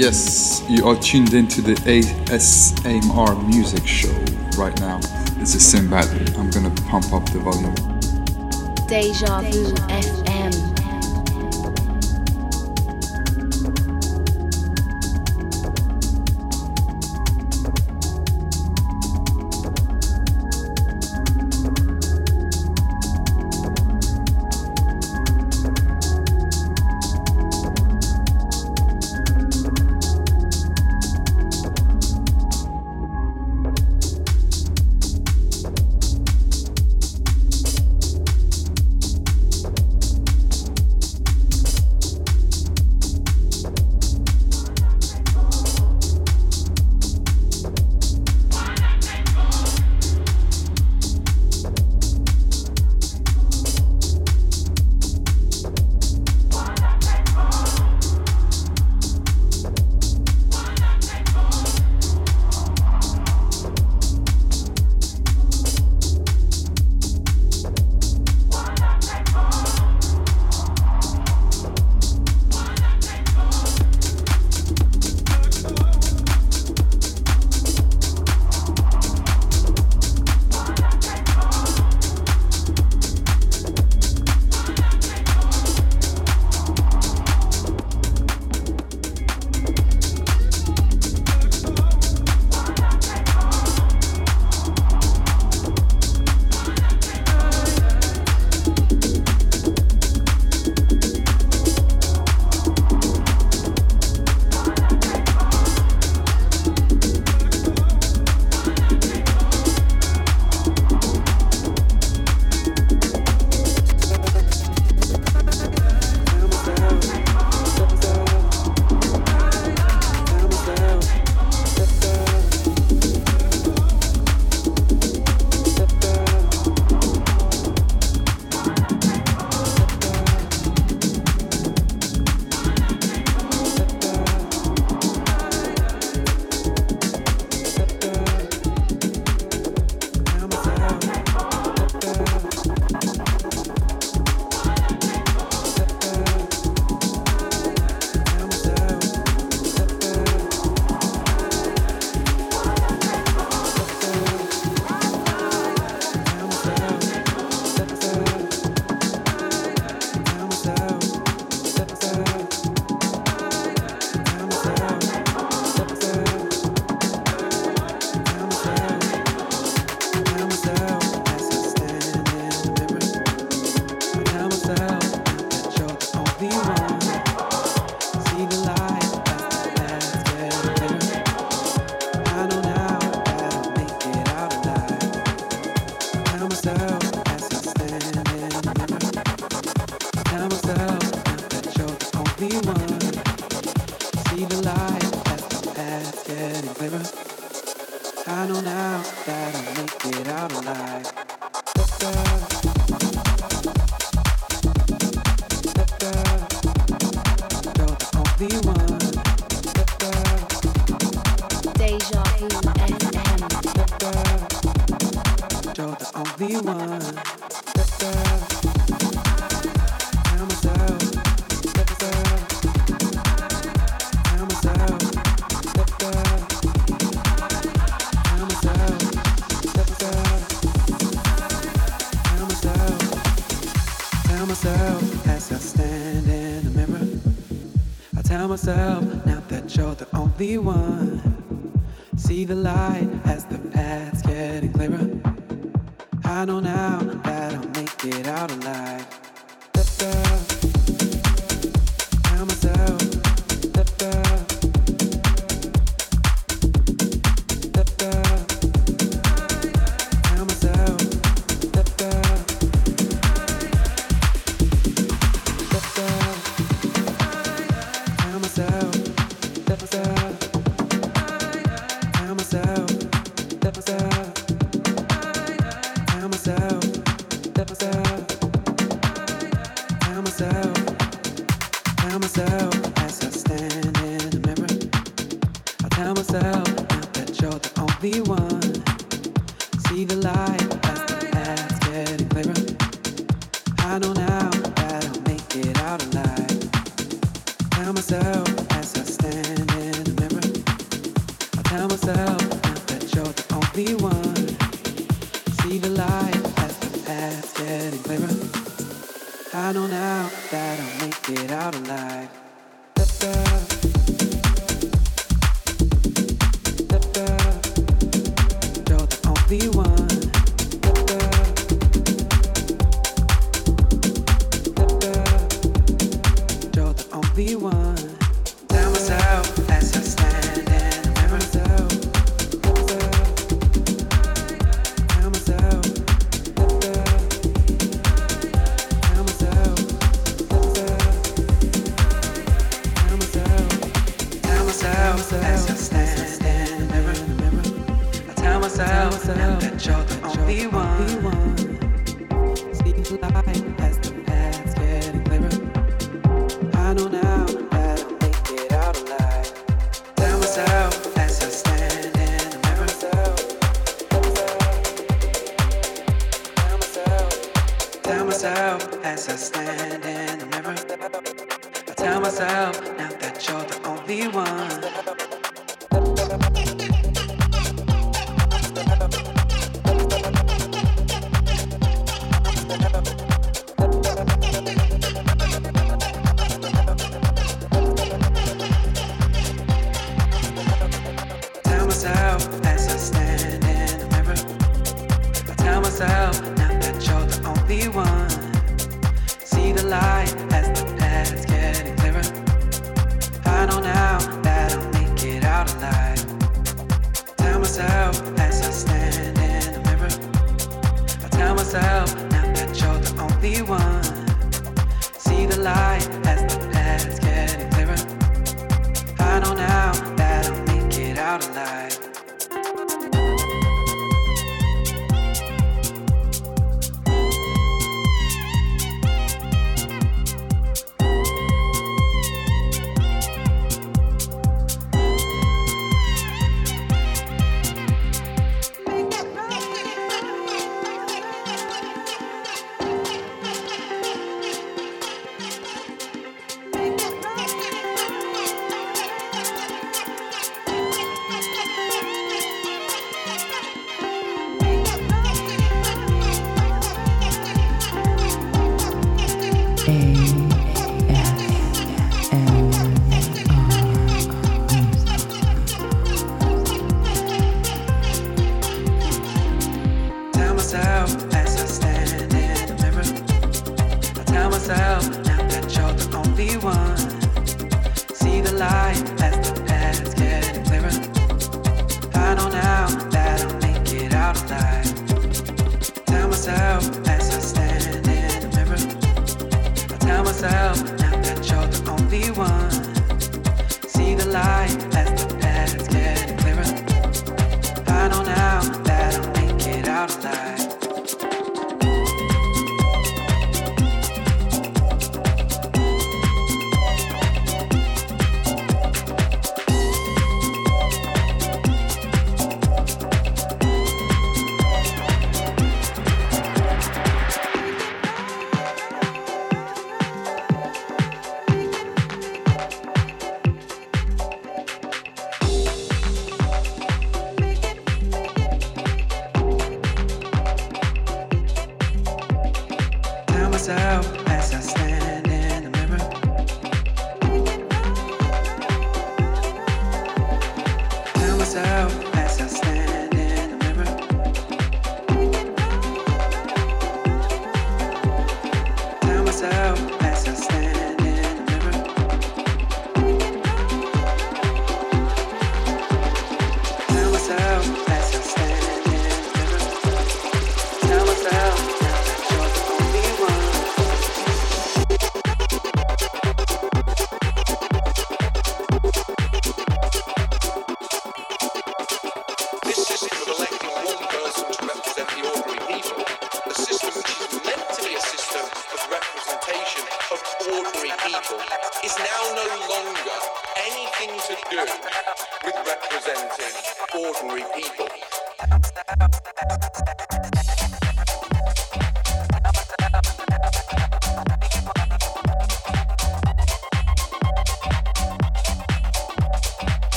[0.00, 4.08] Yes, you are tuned into the ASMR music show
[4.56, 4.96] right now.
[5.36, 6.08] This is Sinbad.
[6.38, 7.74] I'm gonna pump up the volume.
[8.88, 10.39] Deja Vu FM.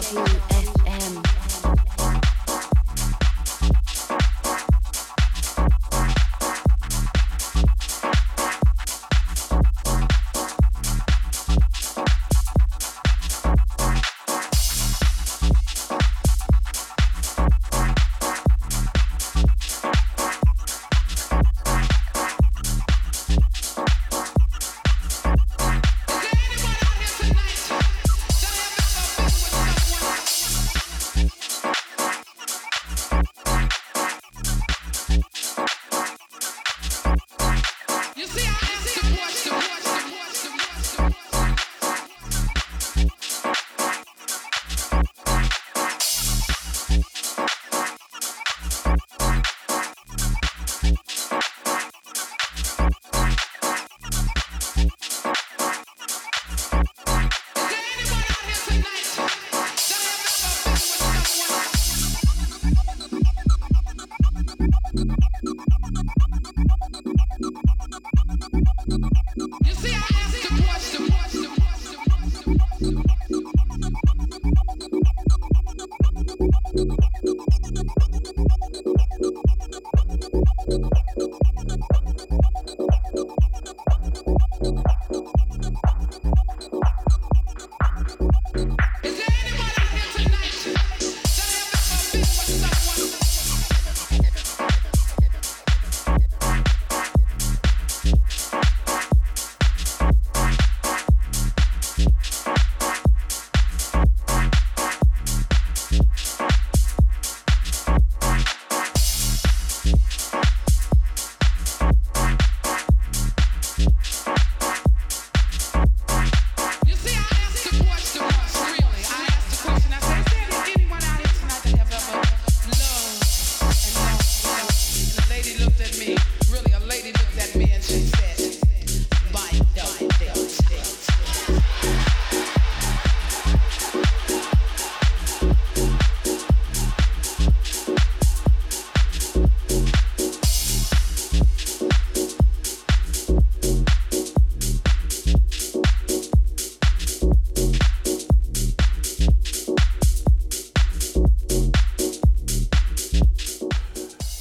[0.00, 0.39] Deja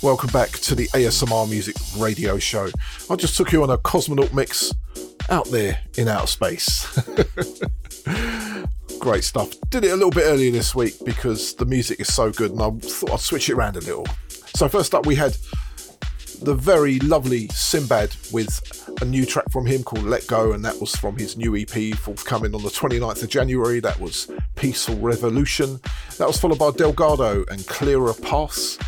[0.10, 2.70] Welcome back to the ASMR Music Radio Show.
[3.12, 4.74] I just took you on a cosmonaut mix
[5.30, 7.00] out there in outer space.
[9.00, 9.52] Great stuff.
[9.70, 12.60] Did it a little bit earlier this week because the music is so good and
[12.60, 14.08] I thought I'd switch it around a little.
[14.56, 15.38] So, first up, we had
[16.42, 20.82] the very lovely Simbad with a new track from him called Let Go, and that
[20.82, 23.80] was from his new EP forthcoming on the 29th of January.
[23.80, 25.80] That was Peaceful Revolution.
[26.18, 28.80] That was followed by Delgado and Clearer Paths.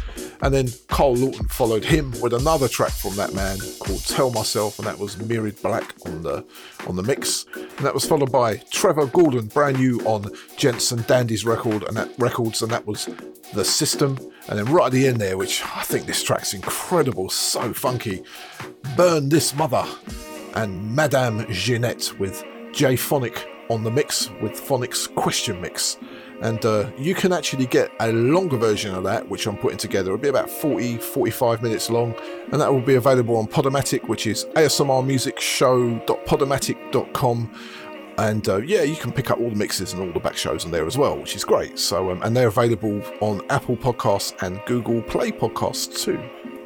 [0.42, 4.80] And then Carl Lawton followed him with another track from that man called Tell Myself,
[4.80, 6.44] and that was Mirrored Black on the
[6.88, 7.46] on the mix.
[7.56, 12.10] And that was followed by Trevor Gordon, brand new on Jensen Dandy's record and that
[12.18, 13.08] records, and that was
[13.54, 14.18] The System.
[14.50, 18.24] And then right at the end there, which I think this track's incredible, so funky.
[18.98, 19.86] Burn This Mother
[20.56, 22.44] and Madame Jeanette with
[22.74, 25.98] J Phonic on the mix with Phonic's question mix.
[26.42, 30.10] And uh, you can actually get a longer version of that, which I'm putting together.
[30.10, 32.16] It'll be about 40, 45 minutes long,
[32.52, 37.56] and that will be available on Podomatic, which is asmrmusicshow.podomatic.com.
[38.18, 40.66] And uh, yeah, you can pick up all the mixes and all the back shows
[40.66, 41.78] on there as well, which is great.
[41.78, 46.20] So, um, and they're available on Apple Podcasts and Google Play Podcasts too.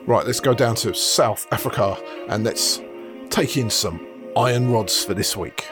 [0.07, 1.97] Right, let's go down to South Africa
[2.29, 2.81] and let's
[3.29, 4.07] take in some
[4.37, 5.65] iron rods for this week.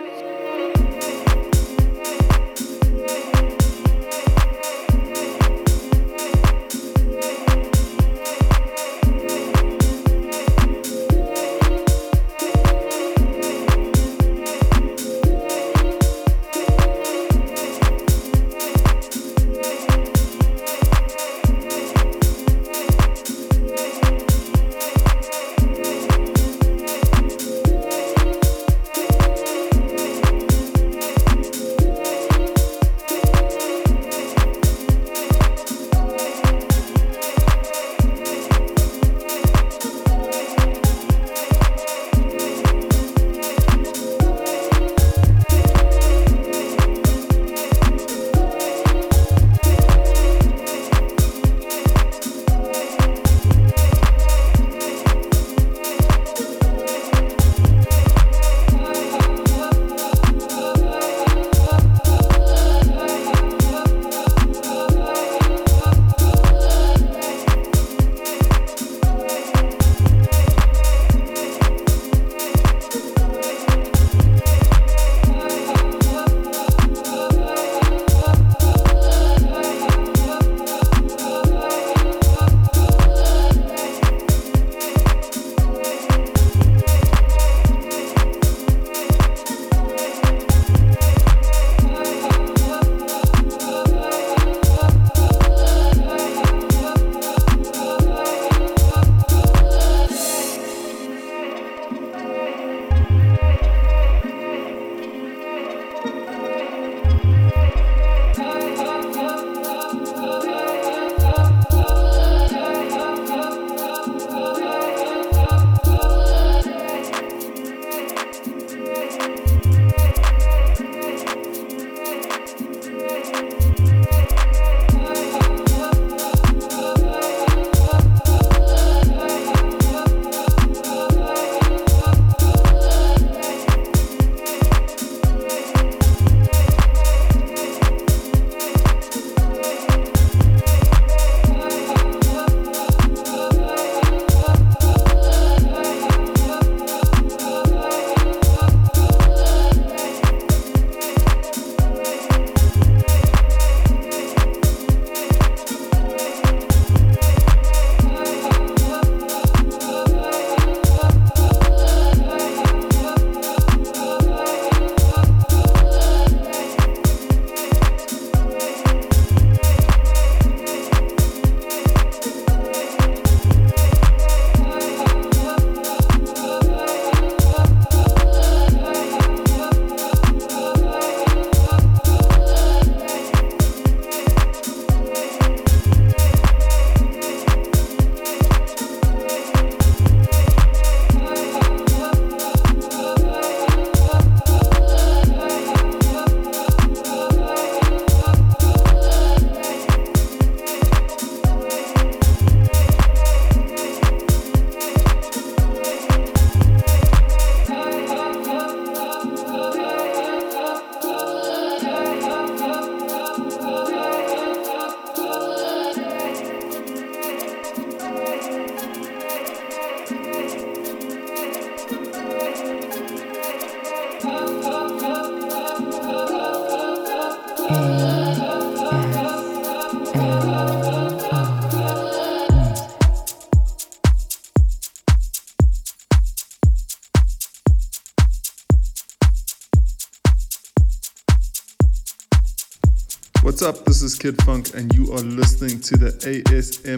[244.23, 246.92] Kid Funk, and you are listening to the ASMR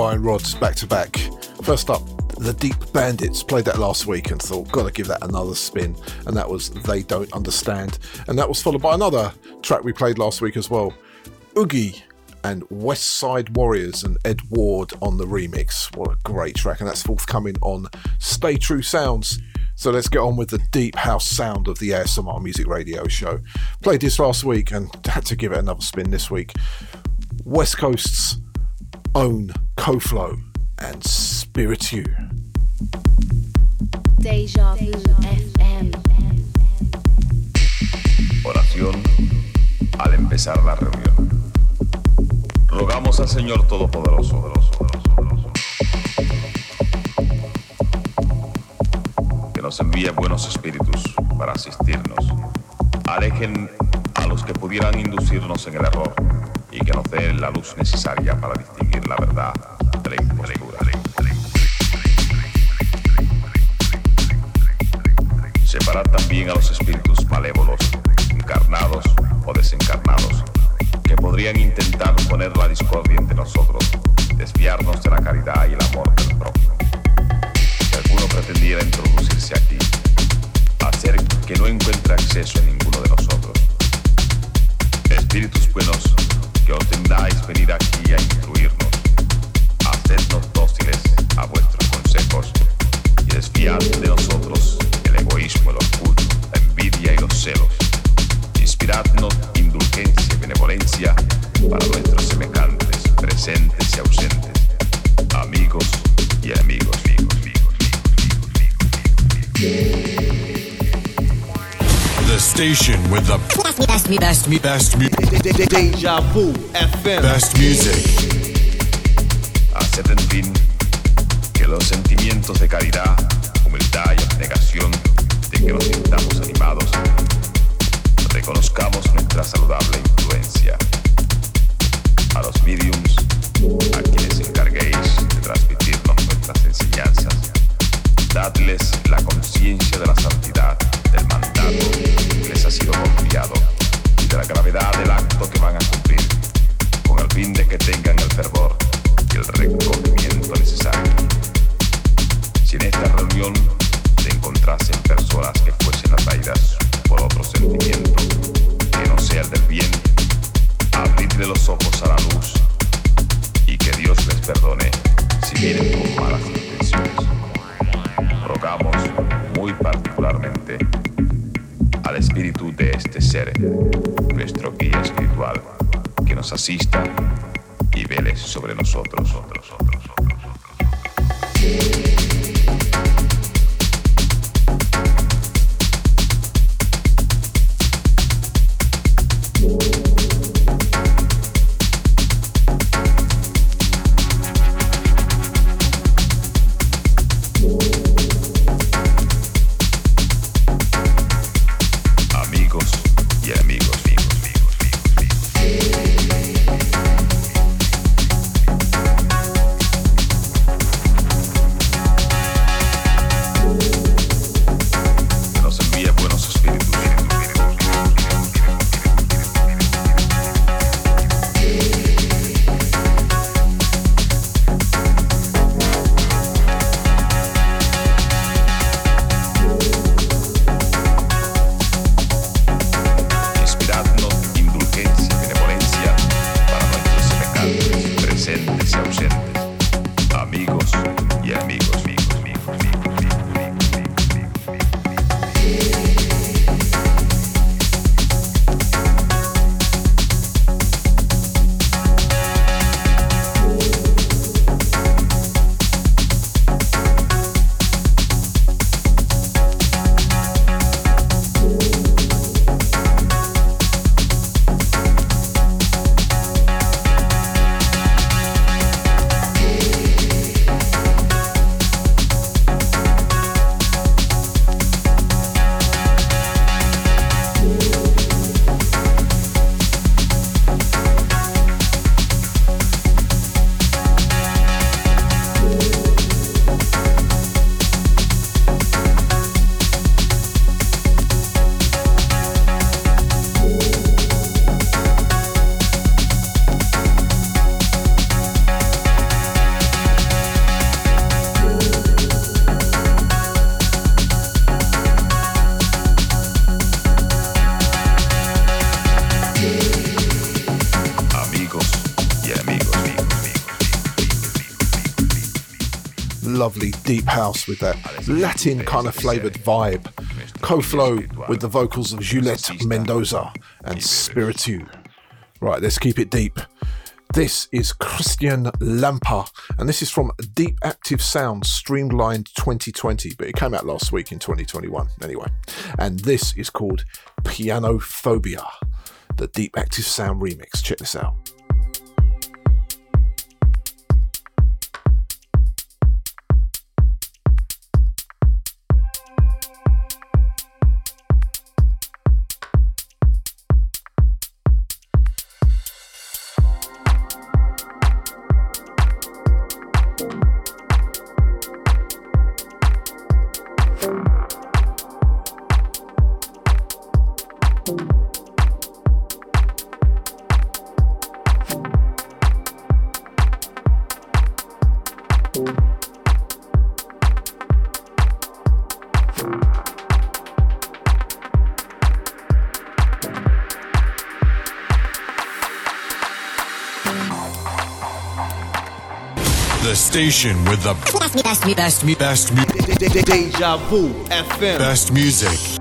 [0.00, 1.16] Iron Rods back to back.
[1.62, 2.02] First up,
[2.38, 5.96] the Deep Bandits played that last week and thought, gotta give that another spin.
[6.26, 7.98] And that was They Don't Understand.
[8.28, 10.94] And that was followed by another track we played last week as well
[11.56, 12.02] Oogie
[12.44, 15.94] and West Side Warriors and Ed Ward on the remix.
[15.96, 16.80] What a great track.
[16.80, 17.86] And that's forthcoming on
[18.18, 19.40] Stay True Sounds.
[19.74, 23.40] So let's get on with the deep house sound of the ASMR Music Radio show.
[23.82, 26.52] Played this last week and had to give it another spin this week.
[27.44, 28.38] West Coast's
[29.14, 30.36] own Koflo
[30.78, 32.02] and Spiritu.
[34.18, 34.90] Deja Vu
[35.22, 35.92] FM.
[38.44, 39.02] Oración
[39.98, 41.52] al empezar la reunión.
[42.66, 44.52] Rogamos al Señor Todopoderoso
[49.54, 52.34] que nos envíe buenos espíritus para asistirnos.
[53.06, 53.70] Alejen
[54.16, 56.14] a los que pudieran inducirnos en el error
[56.72, 58.77] y que nos dé la luz necesaria para distinguir
[59.08, 59.54] la verdad
[60.08, 60.78] la impostura.
[65.64, 67.80] Separar también a los espíritus malévolos,
[68.30, 69.04] encarnados
[69.46, 70.44] o desencarnados,
[71.04, 73.84] que podrían intentar poner la discordia entre nosotros,
[74.36, 76.76] desviarnos de la caridad y el amor del prójimo.
[77.90, 79.78] Si alguno pretendiera introducirse aquí,
[80.86, 81.16] hacer
[81.46, 83.52] que no encuentre acceso en ninguno de nosotros.
[85.10, 86.14] Espíritus buenos,
[86.64, 88.16] que os tendáis venir aquí a
[90.08, 90.20] Sed
[90.54, 90.96] dóciles
[91.36, 92.50] a vuestros consejos
[93.26, 97.68] y de nosotros el egoísmo, el orgullo, la envidia y los celos.
[98.58, 101.14] Inspiradnos indulgencia y benevolencia
[101.68, 104.62] para nuestros semejantes, presentes y ausentes,
[105.34, 105.84] amigos
[106.42, 106.96] y enemigos.
[107.04, 107.74] amigos, amigos,
[112.28, 113.36] The station with the
[113.86, 114.98] best, best, best,
[117.58, 118.37] best,
[122.54, 123.14] de caridad,
[123.66, 124.90] humildad y abnegación
[125.50, 126.86] de que nos sintamos animados,
[128.32, 130.07] reconozcamos nuestra saludable
[317.48, 317.96] house with that
[318.28, 320.04] Latin kind of flavored vibe.
[320.60, 323.52] Co-flow with the vocals of Juliette Mendoza
[323.84, 324.84] and Spiritu.
[325.60, 326.60] Right, let's keep it deep.
[327.32, 333.56] This is Christian Lampa, and this is from Deep Active Sound Streamlined 2020, but it
[333.56, 335.46] came out last week in 2021 anyway.
[335.98, 337.06] And this is called
[337.42, 338.66] Pianophobia,
[339.36, 340.82] the Deep Active Sound remix.
[340.82, 341.47] Check this out.
[390.38, 394.78] Station with the best, best, best, best, best, Deja Vu FM.
[394.78, 395.50] best music.
[395.50, 395.77] Deja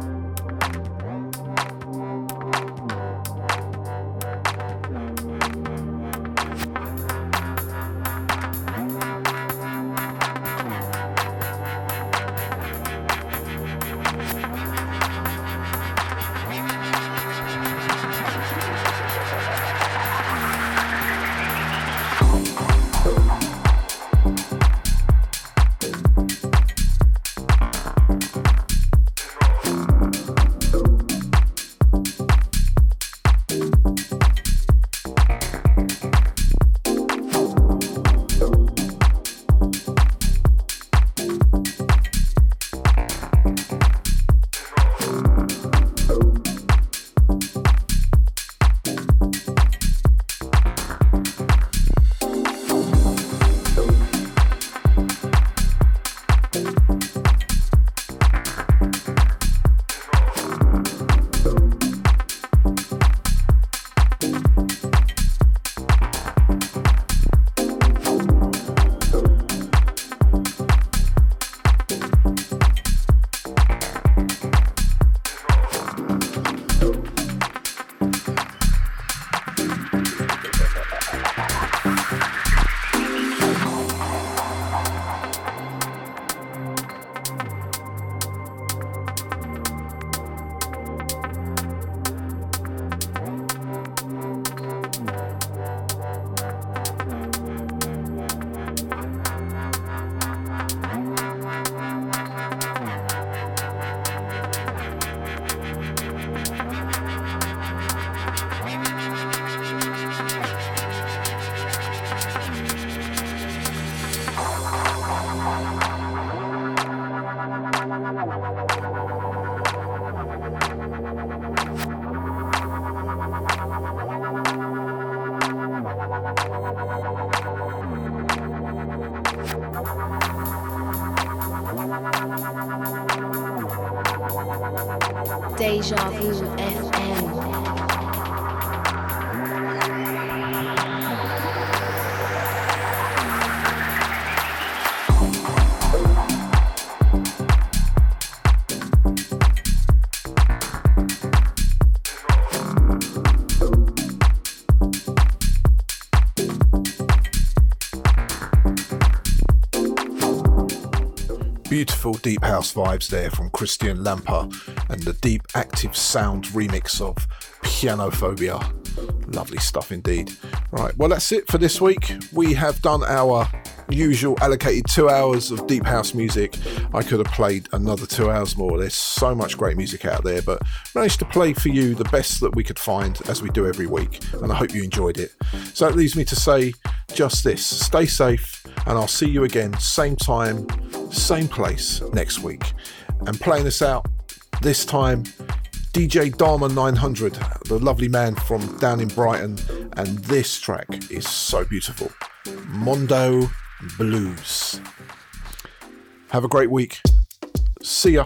[162.28, 164.52] deep house vibes there from Christian Lamper
[164.90, 167.16] and the deep active sound remix of
[167.62, 169.34] Pianophobia.
[169.34, 170.34] Lovely stuff indeed.
[170.72, 172.12] Right, well, that's it for this week.
[172.34, 173.48] We have done our
[173.88, 176.58] usual allocated two hours of deep house music.
[176.94, 178.78] I could have played another two hours more.
[178.78, 180.62] There's so much great music out there, but
[180.96, 183.88] managed to play for you the best that we could find as we do every
[183.88, 184.20] week.
[184.34, 185.32] And I hope you enjoyed it.
[185.74, 186.74] So that leaves me to say
[187.14, 190.68] just this stay safe, and I'll see you again, same time,
[191.12, 192.74] same place next week.
[193.26, 194.06] And playing us out
[194.62, 195.24] this time,
[195.94, 197.34] DJ Dharma 900,
[197.66, 199.58] the lovely man from down in Brighton,
[199.98, 202.12] and this track is so beautiful.
[202.68, 203.50] Mondo
[203.98, 204.80] Blues.
[206.30, 207.02] Have a great week.
[207.82, 208.26] See ya.